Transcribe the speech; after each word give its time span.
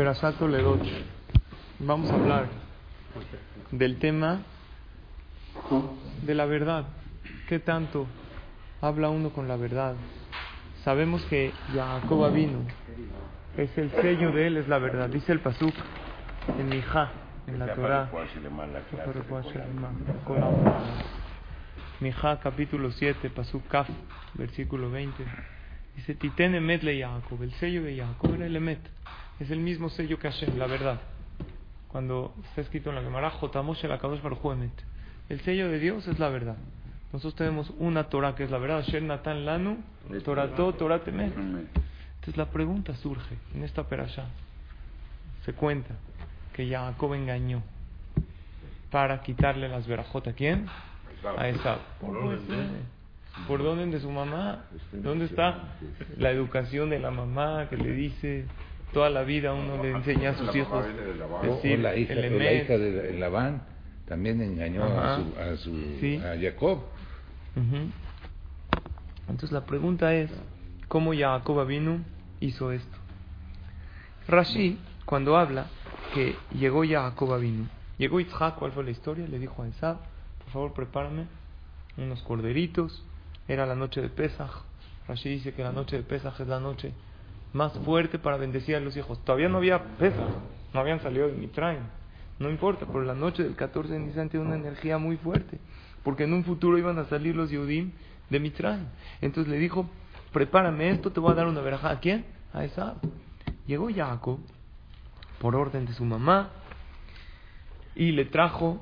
Perashat 0.00 0.38
Toledot. 0.38 0.80
Vamos 1.78 2.10
a 2.10 2.14
hablar 2.14 2.46
del 3.70 3.98
tema 3.98 4.40
de 6.22 6.34
la 6.34 6.46
verdad. 6.46 6.86
¿Qué 7.46 7.58
tanto 7.58 8.06
habla 8.80 9.10
uno 9.10 9.28
con 9.28 9.46
la 9.46 9.56
verdad? 9.56 9.96
Sabemos 10.84 11.22
que 11.26 11.52
Jacob 11.74 12.32
vino, 12.32 12.60
es 13.58 13.76
el 13.76 13.90
sello 13.90 14.32
de 14.32 14.46
él, 14.46 14.56
es 14.56 14.68
la 14.68 14.78
verdad. 14.78 15.10
Dice 15.10 15.32
el 15.32 15.40
Pasuk 15.40 15.74
en 16.58 16.70
Mijá, 16.70 17.10
en 17.46 17.58
la 17.58 17.74
Torah. 17.74 18.10
Mijá 22.00 22.40
capítulo 22.40 22.90
7, 22.90 23.28
Pasuk 23.28 23.68
Kaf, 23.68 23.90
versículo 24.32 24.90
20. 24.90 25.22
Dice, 25.96 26.14
Titen 26.14 26.54
emet 26.54 26.82
le 26.84 27.02
Jacob, 27.02 27.42
el 27.42 27.52
sello 27.56 27.82
de 27.82 27.98
Jacob 27.98 28.34
era 28.36 28.46
el 28.46 28.56
emet, 28.56 28.80
es 29.40 29.50
el 29.50 29.58
mismo 29.58 29.88
sello 29.88 30.18
que 30.18 30.30
Hashem, 30.30 30.58
la 30.58 30.66
verdad. 30.66 31.00
Cuando 31.88 32.34
está 32.44 32.60
escrito 32.60 32.90
en 32.90 32.96
la 32.96 33.02
Gemara, 33.02 33.30
Jotamosh 33.30 33.84
el 33.84 33.92
Akadosh 33.92 34.20
emet. 34.22 34.84
El 35.28 35.40
sello 35.40 35.68
de 35.68 35.78
Dios 35.78 36.06
es 36.06 36.18
la 36.18 36.28
verdad. 36.28 36.56
Nosotros 37.12 37.34
tenemos 37.34 37.72
una 37.78 38.04
Torah 38.04 38.34
que 38.36 38.44
es 38.44 38.50
la 38.50 38.58
verdad, 38.58 38.84
Hashem 38.84 39.06
Natan 39.06 39.44
Lanu, 39.44 39.78
Torato, 40.24 40.74
Torah 40.74 41.00
Temet. 41.00 41.32
Entonces 41.36 42.36
la 42.36 42.50
pregunta 42.50 42.94
surge 42.94 43.36
en 43.54 43.64
esta 43.64 43.84
perasha. 43.84 44.26
Se 45.44 45.54
cuenta 45.54 45.94
que 46.52 46.68
Jacob 46.68 47.14
engañó 47.14 47.62
para 48.90 49.22
quitarle 49.22 49.68
las 49.68 49.86
verajot 49.86 50.28
a 50.28 50.32
quién? 50.34 50.66
A 51.36 51.48
esa. 51.48 51.78
¿Por 53.48 53.62
dónde 53.62 53.86
de 53.86 54.00
su 54.00 54.10
mamá? 54.10 54.64
¿Dónde 54.92 55.24
está 55.24 55.76
la 56.18 56.30
educación 56.30 56.90
de 56.90 56.98
la 56.98 57.10
mamá 57.10 57.68
que 57.70 57.76
le 57.76 57.92
dice 57.92 58.46
toda 58.92 59.10
la 59.10 59.22
vida 59.22 59.52
uno 59.52 59.82
le 59.82 59.90
enseña 59.92 60.30
a 60.30 60.34
sus 60.34 60.54
hijos 60.54 60.84
decir 61.42 61.78
la 61.78 61.96
hija, 61.96 62.14
la 62.14 62.52
hija 62.52 62.78
de 62.78 63.18
Labán 63.18 63.62
también 64.06 64.40
engañó 64.40 64.84
a 64.84 65.16
su, 65.16 65.40
a, 65.40 65.56
su 65.56 66.20
a 66.24 66.40
Jacob. 66.40 66.80
Entonces 69.28 69.52
la 69.52 69.64
pregunta 69.64 70.14
es 70.14 70.30
cómo 70.88 71.12
Jacob 71.14 71.64
vino 71.66 72.00
hizo 72.40 72.72
esto. 72.72 72.98
Rashi 74.26 74.78
cuando 75.04 75.36
habla 75.36 75.66
que 76.14 76.36
llegó 76.52 76.82
Jacob 76.84 77.38
vino, 77.40 77.66
llegó 77.98 78.20
Isaac, 78.20 78.56
¿cuál 78.58 78.72
fue 78.72 78.84
la 78.84 78.90
historia? 78.90 79.26
Le 79.26 79.38
dijo 79.38 79.62
a 79.62 79.68
Esab, 79.68 79.98
por 80.44 80.52
favor 80.52 80.72
prepárame 80.72 81.26
unos 81.96 82.22
corderitos 82.22 83.04
era 83.46 83.66
la 83.66 83.74
noche 83.74 84.00
de 84.00 84.08
Pesach. 84.08 84.62
Rashi 85.08 85.28
dice 85.28 85.52
que 85.52 85.62
la 85.62 85.72
noche 85.72 85.96
de 85.96 86.02
Pesach 86.02 86.38
es 86.40 86.46
la 86.46 86.60
noche 86.60 86.92
más 87.52 87.72
fuerte 87.80 88.18
para 88.18 88.36
bendecir 88.36 88.76
a 88.76 88.80
los 88.80 88.96
hijos. 88.96 89.22
Todavía 89.24 89.48
no 89.48 89.58
había 89.58 89.82
Pesach, 89.96 90.20
no 90.72 90.80
habían 90.80 91.00
salido 91.00 91.26
de 91.26 91.34
Mitraim. 91.34 91.80
No 92.38 92.48
importa, 92.48 92.86
pero 92.86 93.02
la 93.02 93.14
noche 93.14 93.42
del 93.42 93.54
14 93.54 93.92
de 93.92 93.98
Nisan 93.98 94.28
tiene 94.28 94.46
una 94.46 94.56
energía 94.56 94.98
muy 94.98 95.16
fuerte, 95.16 95.58
porque 96.02 96.24
en 96.24 96.32
un 96.32 96.44
futuro 96.44 96.78
iban 96.78 96.98
a 96.98 97.04
salir 97.04 97.36
los 97.36 97.50
Yehudim 97.50 97.92
de 98.30 98.40
Mitraim. 98.40 98.86
Entonces 99.20 99.50
le 99.50 99.58
dijo, 99.58 99.88
prepárame 100.32 100.90
esto, 100.90 101.10
te 101.10 101.20
voy 101.20 101.32
a 101.32 101.34
dar 101.34 101.46
una 101.46 101.60
veraja. 101.60 101.90
¿A 101.90 102.00
quién? 102.00 102.24
A 102.52 102.64
esa. 102.64 102.96
Llegó 103.66 103.88
Jacob, 103.94 104.38
por 105.38 105.54
orden 105.54 105.86
de 105.86 105.92
su 105.92 106.04
mamá, 106.04 106.50
y 107.94 108.12
le 108.12 108.24
trajo 108.24 108.80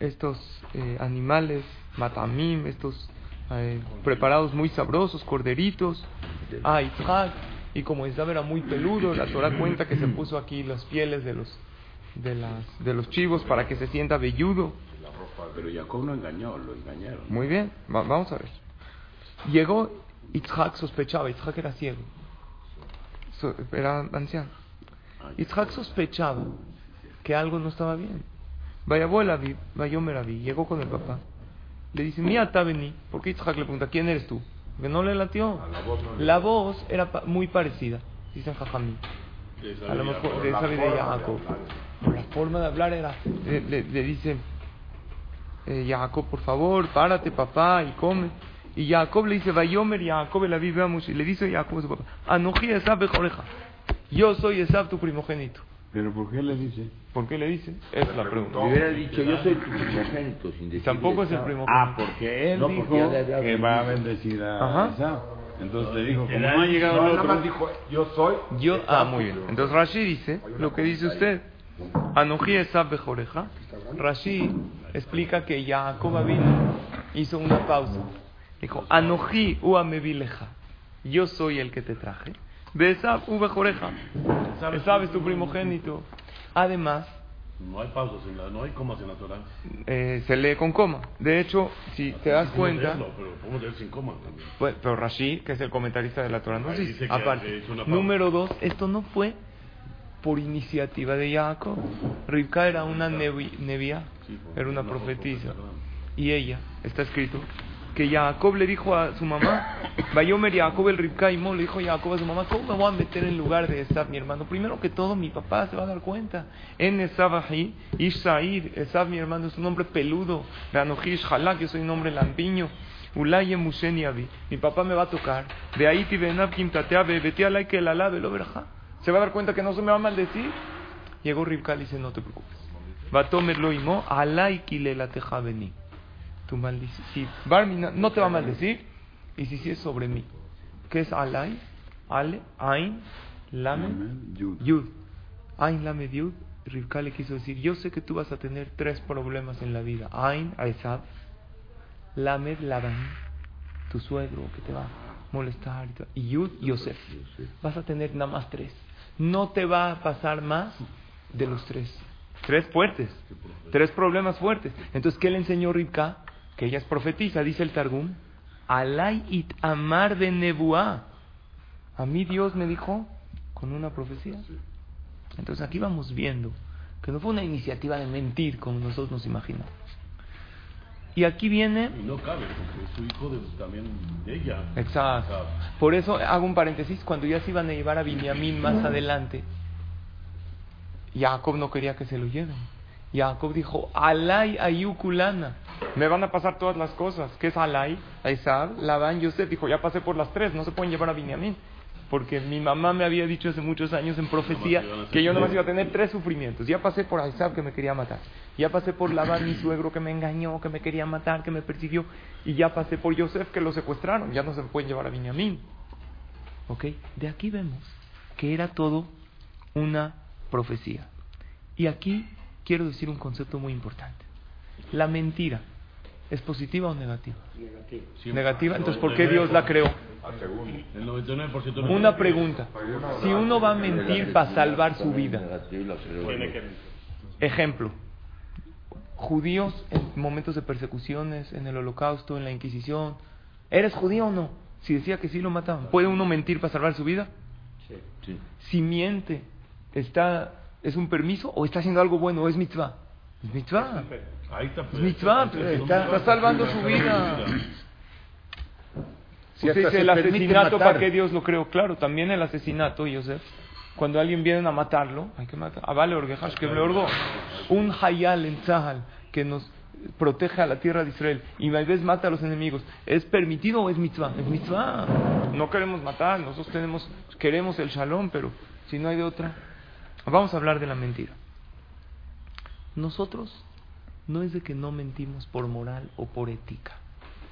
estos 0.00 0.38
eh, 0.74 0.96
animales, 1.00 1.64
matamim, 1.96 2.66
estos 2.66 3.08
eh, 3.50 3.80
preparados 4.04 4.52
muy 4.52 4.68
sabrosos, 4.70 5.24
corderitos, 5.24 6.04
a 6.62 6.82
Isaac, 6.82 7.32
y 7.78 7.84
como 7.84 8.08
Isaac 8.08 8.28
era 8.28 8.42
muy 8.42 8.60
peludo, 8.62 9.14
la 9.14 9.26
Torah 9.26 9.56
cuenta 9.56 9.86
que 9.86 9.96
se 9.96 10.08
puso 10.08 10.36
aquí 10.36 10.64
las 10.64 10.84
pieles 10.86 11.24
de 11.24 11.32
los, 11.32 11.48
de 12.16 12.34
las, 12.34 12.84
de 12.84 12.92
los 12.92 13.08
chivos 13.10 13.44
para 13.44 13.68
que 13.68 13.76
se 13.76 13.86
sienta 13.86 14.18
velludo. 14.18 14.72
Pero 15.54 15.68
Jacob 15.72 16.04
no 16.04 16.14
engañó, 16.14 16.58
lo 16.58 16.74
engañaron. 16.74 17.20
Muy 17.28 17.46
bien, 17.46 17.70
vamos 17.86 18.32
a 18.32 18.38
ver. 18.38 18.48
Llegó, 19.52 19.92
Isaac 20.32 20.74
sospechaba, 20.74 21.30
Isaac 21.30 21.56
era 21.58 21.70
ciego, 21.74 21.98
era 23.70 24.00
anciano. 24.12 24.48
Isaac 25.36 25.70
sospechaba 25.70 26.46
que 27.22 27.36
algo 27.36 27.60
no 27.60 27.68
estaba 27.68 27.94
bien. 27.94 28.24
Vaya 28.86 29.04
abuela, 29.04 29.38
vaya 29.76 30.00
Meraví, 30.00 30.40
llegó 30.40 30.66
con 30.66 30.80
el 30.80 30.88
papá. 30.88 31.20
Le 31.92 32.02
dice, 32.02 32.22
mira, 32.22 32.50
Tabeni. 32.50 32.92
¿Por 33.12 33.22
qué 33.22 33.30
Isaac 33.30 33.56
le 33.56 33.62
pregunta, 33.62 33.86
quién 33.86 34.08
eres 34.08 34.26
tú? 34.26 34.42
Que 34.80 34.88
no 34.88 35.02
le 35.02 35.14
latió. 35.14 35.58
La 36.18 36.38
voz, 36.38 36.84
era 36.88 37.10
muy 37.26 37.48
parecida, 37.48 38.00
dicen 38.34 38.54
Jajamí. 38.54 38.96
A 39.88 39.94
lo 39.94 40.04
mejor 40.04 40.42
de 40.42 40.50
esa 40.50 40.66
de 40.68 40.76
Jacob. 40.76 41.40
La 42.14 42.22
forma 42.34 42.60
de 42.60 42.66
hablar 42.66 42.92
era, 42.92 43.14
le, 43.44 43.82
dice, 43.82 44.36
eh, 45.66 45.84
Jacob, 45.88 46.26
por 46.26 46.40
favor, 46.40 46.86
párate, 46.88 47.32
papá, 47.32 47.82
y 47.82 47.92
come. 47.92 48.30
Y 48.76 48.88
Jacob 48.88 49.26
le 49.26 49.36
dice, 49.36 49.50
Vayomer, 49.50 50.04
Jacob 50.04 50.44
la 50.44 50.58
vivamos. 50.58 51.08
Y 51.08 51.14
le 51.14 51.24
dice 51.24 51.50
Jacob 51.50 51.78
a 51.78 51.82
su 51.82 51.88
papá, 51.88 52.04
Anoji 52.28 52.70
Esab 52.70 53.00
Bejoreja. 53.00 53.42
Yo 54.12 54.34
soy 54.36 54.60
Esab, 54.60 54.88
tu 54.88 54.98
primogénito. 54.98 55.60
¿Pero 55.92 56.12
por 56.12 56.30
qué 56.30 56.42
le 56.42 56.54
dice? 56.54 56.90
¿Por 57.12 57.26
qué 57.26 57.38
le 57.38 57.48
dice? 57.48 57.74
Es 57.92 58.14
la 58.14 58.28
pregunta. 58.28 58.58
Si 58.60 58.66
hubiera 58.66 58.88
dicho, 58.90 59.22
yo 59.22 59.38
soy 59.42 59.54
tu 59.54 59.70
primogénito, 59.70 60.52
sin 60.52 60.68
decir 60.68 60.84
Tampoco 60.84 61.22
es 61.22 61.32
el 61.32 61.40
primogénito. 61.40 61.72
Ah, 61.74 61.94
porque 61.96 62.52
él 62.52 62.60
dijo 62.68 63.10
que 63.40 63.56
va 63.56 63.80
a 63.80 63.82
bendecir 63.84 64.42
a 64.42 64.90
Esa. 64.94 65.22
Entonces 65.60 65.94
le 65.94 66.04
dijo, 66.04 66.26
como 66.26 66.38
no 66.38 66.60
ha 66.60 66.66
llegado 66.66 67.06
el 67.06 67.18
otro... 67.18 67.42
dijo, 67.42 67.70
yo 67.90 68.04
soy... 68.14 68.36
Yo, 68.60 68.80
ah, 68.86 69.04
muy 69.04 69.24
bien. 69.24 69.40
Entonces 69.48 69.74
Rashi 69.74 70.04
dice 70.04 70.40
lo 70.58 70.72
que 70.72 70.82
dice 70.82 71.06
usted. 71.06 71.40
Anoji 72.14 72.56
Esab 72.56 72.90
Bejoreja. 72.90 73.46
Rashi 73.96 74.50
explica 74.94 75.44
que 75.44 75.64
Jacob 75.64 76.24
vino, 76.24 76.74
hizo 77.14 77.38
una 77.38 77.66
pausa. 77.66 78.00
Dijo, 78.60 78.84
Anoji 78.88 79.58
Uamevileja. 79.62 80.48
Yo 81.04 81.26
soy 81.26 81.58
el 81.58 81.70
que 81.70 81.82
te 81.82 81.94
traje. 81.94 82.34
Besab 82.74 83.28
Ubejoreja. 83.28 83.90
Esab 84.74 85.02
es 85.02 85.12
tu 85.12 85.22
primogénito. 85.22 86.02
Además, 86.54 87.06
no 87.60 87.80
hay 87.80 87.88
pausas, 87.88 88.24
en 88.28 88.36
la, 88.36 88.50
no 88.50 88.62
hay 88.62 88.70
comas 88.70 89.00
en 89.00 89.08
la 89.08 89.14
Torah. 89.14 89.38
Eh, 89.86 90.22
se 90.26 90.36
lee 90.36 90.54
con 90.54 90.72
coma. 90.72 91.00
De 91.18 91.40
hecho, 91.40 91.70
si 91.94 92.12
te 92.12 92.30
das 92.30 92.50
cuenta. 92.50 92.92
pero 93.16 93.34
podemos 93.40 93.62
leer 93.62 93.74
sin 93.74 93.88
coma 93.88 94.12
también. 94.22 94.48
Pues, 94.58 94.76
pero 94.80 94.94
Rashi, 94.94 95.40
que 95.40 95.52
es 95.52 95.60
el 95.60 95.70
comentarista 95.70 96.22
de 96.22 96.28
la 96.28 96.40
Torah, 96.40 96.60
no 96.60 96.70
dice. 96.70 97.06
Aparte, 97.10 97.64
número 97.86 98.30
dos, 98.30 98.50
esto 98.60 98.86
no 98.86 99.02
fue 99.02 99.34
por 100.22 100.38
iniciativa 100.38 101.16
de 101.16 101.32
Jacob. 101.32 101.78
Rivka 102.28 102.68
era 102.68 102.84
una 102.84 103.08
nevia, 103.08 104.04
era 104.54 104.68
una 104.68 104.84
profetisa. 104.84 105.54
Y 106.16 106.30
ella, 106.30 106.60
está 106.84 107.02
escrito, 107.02 107.40
que 107.98 108.08
Jacob 108.08 108.54
le 108.54 108.64
dijo 108.64 108.94
a 108.94 109.16
su 109.16 109.24
mamá, 109.24 109.74
Bayomer 110.14 110.54
Jacob 110.54 110.88
el 110.88 110.98
Ribcaimo, 110.98 111.52
le 111.52 111.62
dijo 111.62 111.80
Jacob 111.84 112.12
a 112.12 112.18
su 112.18 112.24
mamá, 112.24 112.44
¿cómo 112.48 112.68
me 112.68 112.78
voy 112.78 112.94
a 112.94 112.96
meter 112.96 113.24
en 113.24 113.36
lugar 113.36 113.66
de 113.66 113.80
Esab, 113.80 114.08
mi 114.08 114.16
hermano? 114.16 114.44
Primero 114.44 114.78
que 114.78 114.88
todo, 114.88 115.16
mi 115.16 115.30
papá 115.30 115.66
se 115.66 115.74
va 115.74 115.82
a 115.82 115.86
dar 115.86 115.98
cuenta. 115.98 116.46
En 116.78 117.00
Esab 117.00 117.34
ahí, 117.34 117.74
Ishair, 117.98 118.70
Esab, 118.76 119.08
mi 119.08 119.18
hermano, 119.18 119.48
es 119.48 119.58
un 119.58 119.66
hombre 119.66 119.84
peludo. 119.84 120.44
Ranojish 120.72 121.26
Halak, 121.28 121.58
yo 121.58 121.66
soy 121.66 121.80
un 121.80 121.90
hombre 121.90 122.12
lampiño. 122.12 122.68
Musheni 123.16 124.04
mi 124.48 124.56
papá 124.58 124.84
me 124.84 124.94
va 124.94 125.02
a 125.02 125.10
tocar. 125.10 125.46
De 125.76 125.88
ahí 125.88 126.04
Tibenab 126.04 126.50
Kimtateabe, 126.50 127.18
vete 127.18 127.46
a 127.46 127.64
que 127.66 127.78
el 127.78 127.88
alabe 127.88 128.20
lo 128.20 128.30
verja. 128.30 128.66
Se 129.00 129.10
va 129.10 129.18
a 129.18 129.22
dar 129.22 129.32
cuenta 129.32 129.54
que 129.54 129.64
no 129.64 129.72
se 129.72 129.82
me 129.82 129.90
va 129.90 129.96
a 129.96 129.98
maldecir. 129.98 130.48
Llegó 131.24 131.44
Ribka 131.44 131.74
y 131.74 131.78
dice, 131.80 131.98
no 131.98 132.12
te 132.12 132.20
preocupes. 132.20 132.58
Va 133.12 133.22
a 133.22 133.28
tomer 133.28 133.58
lo 133.58 133.72
imo, 133.72 134.04
alay 134.08 134.62
la 134.94 135.08
teja 135.08 135.42
tu 136.48 136.56
maldición. 136.56 137.06
Si 137.14 137.28
Barmina 137.44 137.90
no 137.90 138.10
te 138.10 138.20
va 138.20 138.26
a 138.26 138.30
maldecir, 138.30 138.84
y 139.36 139.46
si 139.46 139.58
sí 139.58 139.70
es 139.70 139.78
sobre 139.78 140.08
mí. 140.08 140.24
¿Qué 140.90 141.00
es 141.00 141.12
Alay? 141.12 141.58
Ale, 142.08 142.40
Ain, 142.58 143.00
Lame, 143.52 143.88
Yud. 144.34 144.86
Ain, 145.58 145.84
Lame, 145.84 146.08
Yud. 146.08 146.32
Rivka 146.64 147.00
le 147.00 147.12
quiso 147.12 147.34
decir, 147.34 147.58
yo 147.58 147.74
sé 147.76 147.90
que 147.90 148.00
tú 148.00 148.14
vas 148.14 148.30
a 148.32 148.36
tener 148.36 148.70
tres 148.76 149.00
problemas 149.00 149.62
en 149.62 149.72
la 149.72 149.80
vida. 149.80 150.08
Ain, 150.12 150.54
Aesab, 150.58 151.00
Lamed, 152.16 152.60
Laban, 152.60 152.94
tu 153.90 154.00
suegro 154.00 154.42
que 154.54 154.62
te 154.62 154.72
va 154.72 154.82
a 154.82 154.88
molestar. 155.32 155.88
Y 156.14 156.30
Yud, 156.30 156.50
Yosef. 156.60 156.98
Vas 157.62 157.76
a 157.76 157.82
tener 157.82 158.14
nada 158.14 158.30
más 158.30 158.50
tres. 158.50 158.72
No 159.18 159.50
te 159.50 159.64
va 159.64 159.92
a 159.92 160.02
pasar 160.02 160.42
más 160.42 160.74
de 161.32 161.46
los 161.46 161.64
tres. 161.66 161.94
Tres 162.46 162.66
fuertes. 162.66 163.10
Tres 163.72 163.90
problemas 163.92 164.38
fuertes. 164.38 164.72
Entonces, 164.92 165.18
¿qué 165.18 165.30
le 165.30 165.38
enseñó 165.38 165.72
Rivka? 165.72 166.18
Que 166.58 166.66
ella 166.66 166.78
es 166.78 166.84
profetisa, 166.84 167.42
dice 167.44 167.62
el 167.62 167.70
Targum, 167.70 168.10
Alay 168.66 169.24
it 169.30 169.54
amar 169.62 170.18
de 170.18 170.32
Nebuá. 170.32 171.04
A 171.96 172.04
mí 172.04 172.24
Dios 172.24 172.54
me 172.56 172.66
dijo 172.66 173.06
con 173.54 173.72
una 173.72 173.90
profecía. 173.90 174.38
Entonces 175.38 175.64
aquí 175.64 175.78
vamos 175.78 176.12
viendo 176.12 176.52
que 177.00 177.12
no 177.12 177.20
fue 177.20 177.30
una 177.30 177.44
iniciativa 177.44 177.96
de 177.96 178.06
mentir 178.06 178.58
como 178.58 178.80
nosotros 178.80 179.12
nos 179.12 179.24
imaginamos. 179.24 179.70
Y 181.14 181.24
aquí 181.24 181.48
viene... 181.48 181.90
Y 181.98 182.02
no 182.02 182.16
cabe, 182.16 182.46
porque 182.46 182.84
es 182.84 182.90
su 182.96 183.04
hijo 183.04 183.28
de, 183.30 183.38
también 183.56 183.84
de 184.24 184.34
ella. 184.34 184.62
Exacto. 184.74 185.46
Por 185.78 185.94
eso 185.94 186.16
hago 186.16 186.44
un 186.44 186.54
paréntesis, 186.54 187.00
cuando 187.04 187.26
ya 187.26 187.40
se 187.40 187.50
iban 187.50 187.70
a 187.70 187.72
llevar 187.72 187.98
a 187.98 188.02
Binyamin 188.02 188.60
más 188.60 188.84
adelante, 188.84 189.42
Jacob 191.16 191.56
no 191.56 191.70
quería 191.70 191.96
que 191.96 192.04
se 192.04 192.18
lo 192.18 192.26
lleven. 192.26 192.56
Jacob 193.12 193.54
dijo, 193.54 193.90
Alay 193.94 194.58
ayukulana, 194.58 195.56
me 195.96 196.08
van 196.08 196.22
a 196.24 196.30
pasar 196.30 196.58
todas 196.58 196.76
las 196.76 196.90
cosas. 196.90 197.30
¿Qué 197.38 197.48
es 197.48 197.56
Alay? 197.56 197.98
Aizab, 198.22 198.78
Labán, 198.78 199.20
Yosef. 199.20 199.48
Dijo, 199.48 199.68
ya 199.68 199.80
pasé 199.80 200.00
por 200.00 200.16
las 200.16 200.32
tres, 200.32 200.54
no 200.54 200.64
se 200.64 200.72
pueden 200.72 200.90
llevar 200.90 201.08
a 201.08 201.12
Binyamin. 201.12 201.56
Porque 202.10 202.40
mi 202.40 202.58
mamá 202.58 202.94
me 202.94 203.04
había 203.04 203.26
dicho 203.26 203.50
hace 203.50 203.60
muchos 203.60 203.92
años 203.92 204.18
en 204.18 204.28
profecía 204.28 204.82
que 205.12 205.22
yo 205.22 205.34
nomás 205.34 205.52
iba 205.52 205.60
a 205.60 205.66
tener 205.66 205.92
tres 205.92 206.10
sufrimientos. 206.10 206.66
Ya 206.66 206.80
pasé 206.80 207.04
por 207.04 207.20
Aizab 207.20 207.54
que 207.54 207.60
me 207.60 207.72
quería 207.72 207.92
matar. 207.92 208.18
Ya 208.56 208.70
pasé 208.70 208.94
por 208.94 209.12
Labán, 209.12 209.44
mi 209.44 209.54
suegro 209.56 209.92
que 209.92 210.00
me 210.00 210.10
engañó, 210.10 210.58
que 210.60 210.70
me 210.70 210.80
quería 210.80 211.04
matar, 211.04 211.42
que 211.42 211.50
me 211.50 211.60
persiguió. 211.60 212.06
Y 212.46 212.54
ya 212.54 212.72
pasé 212.72 212.96
por 212.96 213.14
Yosef 213.14 213.50
que 213.50 213.60
lo 213.60 213.72
secuestraron. 213.72 214.32
Ya 214.32 214.42
no 214.42 214.54
se 214.54 214.62
pueden 214.62 214.88
llevar 214.88 215.06
a 215.06 215.10
Binyamin. 215.10 215.60
¿Ok? 216.68 216.86
De 217.16 217.28
aquí 217.28 217.50
vemos 217.50 217.78
que 218.38 218.54
era 218.54 218.68
todo 218.68 219.06
una 219.74 220.14
profecía. 220.50 221.08
Y 221.76 221.88
aquí 221.88 222.26
quiero 222.68 222.84
decir 222.84 223.08
un 223.08 223.16
concepto 223.16 223.58
muy 223.58 223.72
importante. 223.72 224.26
La 224.92 225.08
mentira, 225.08 225.62
¿es 226.30 226.42
positiva 226.42 226.90
o 226.90 226.94
negativa? 226.94 227.36
Negativa. 227.58 228.04
negativa. 228.34 228.76
Entonces, 228.76 229.00
¿por 229.00 229.16
qué 229.16 229.26
Dios 229.26 229.50
la 229.50 229.64
creó? 229.64 229.90
Una 231.88 232.14
pregunta. 232.14 232.68
Si 233.22 233.28
uno 233.28 233.58
va 233.58 233.70
a 233.70 233.74
mentir 233.74 234.34
para 234.34 234.54
salvar 234.54 234.96
su 234.96 235.14
vida. 235.14 235.62
Ejemplo. 237.40 237.90
Judíos 239.16 239.74
en 239.90 240.12
momentos 240.20 240.54
de 240.54 240.60
persecuciones, 240.60 241.50
en 241.54 241.66
el 241.66 241.76
holocausto, 241.78 242.36
en 242.36 242.44
la 242.44 242.50
Inquisición. 242.50 243.16
¿Eres 243.70 243.94
judío 243.94 244.26
o 244.26 244.30
no? 244.30 244.50
Si 244.82 244.92
decía 244.92 245.18
que 245.18 245.30
sí, 245.30 245.40
lo 245.40 245.48
mataban. 245.48 245.86
¿Puede 245.86 246.06
uno 246.06 246.26
mentir 246.26 246.60
para 246.60 246.72
salvar 246.72 246.94
su 246.94 247.02
vida? 247.02 247.28
Sí. 248.26 248.38
Si 248.68 248.82
miente, 248.82 249.42
está 249.94 250.52
¿Es 250.82 250.96
un 250.96 251.08
permiso 251.08 251.50
o 251.54 251.64
está 251.64 251.80
haciendo 251.80 252.00
algo 252.00 252.18
bueno? 252.18 252.42
¿O 252.42 252.48
es 252.48 252.56
mitzvah? 252.56 252.94
Es 253.44 253.54
mitzvah. 253.54 254.04
Es 254.92 255.00
mitzvah, 255.00 255.50
está, 255.54 256.20
salvando 256.24 256.66
su 256.66 256.82
vida. 256.82 257.46
Si 259.56 259.68
Usted 259.68 259.86
dice 259.86 260.00
el 260.00 260.10
asesinato, 260.10 260.78
¿para 260.78 260.98
qué 260.98 261.10
Dios 261.10 261.32
lo 261.32 261.42
creó? 261.42 261.68
Claro, 261.68 261.96
también 261.96 262.30
el 262.30 262.40
asesinato, 262.42 263.06
Yosef. 263.06 263.42
Cuando 263.96 264.20
alguien 264.20 264.44
viene 264.44 264.66
a 264.66 264.70
matarlo, 264.70 265.28
hay 265.36 265.46
que 265.46 265.56
matar. 265.56 265.82
Ah, 265.84 265.92
vale, 265.92 266.14
orgejash, 266.14 266.54
que 266.54 266.66
le. 266.66 266.80
Un 267.68 267.92
hayal 268.00 268.46
en 268.46 268.60
Tzahal 268.62 269.02
que 269.32 269.44
nos 269.44 269.68
protege 270.16 270.62
a 270.62 270.66
la 270.66 270.80
tierra 270.80 271.04
de 271.04 271.10
Israel 271.10 271.42
y 271.58 271.68
a 271.68 271.72
veces 271.80 272.02
mata 272.02 272.28
a 272.28 272.30
los 272.30 272.42
enemigos, 272.42 272.82
¿es 273.06 273.24
permitido 273.24 273.82
o 273.82 273.90
es 273.90 273.98
mitzvah? 273.98 274.32
Es 274.38 274.46
mitzvah. 274.46 275.06
No 275.52 275.68
queremos 275.70 276.02
matar, 276.02 276.40
nosotros 276.40 276.68
tenemos, 276.68 277.08
queremos 277.38 277.78
el 277.78 277.88
shalom, 277.88 278.30
pero 278.30 278.52
si 278.88 278.98
no 278.98 279.08
hay 279.08 279.16
de 279.16 279.24
otra. 279.24 279.52
Vamos 280.30 280.52
a 280.52 280.56
hablar 280.56 280.80
de 280.80 280.86
la 280.86 280.94
mentira. 280.94 281.32
Nosotros 282.96 283.64
no 284.26 284.42
es 284.42 284.52
de 284.52 284.60
que 284.60 284.74
no 284.74 284.92
mentimos 284.92 285.46
por 285.46 285.66
moral 285.68 286.10
o 286.16 286.26
por 286.26 286.50
ética, 286.50 286.96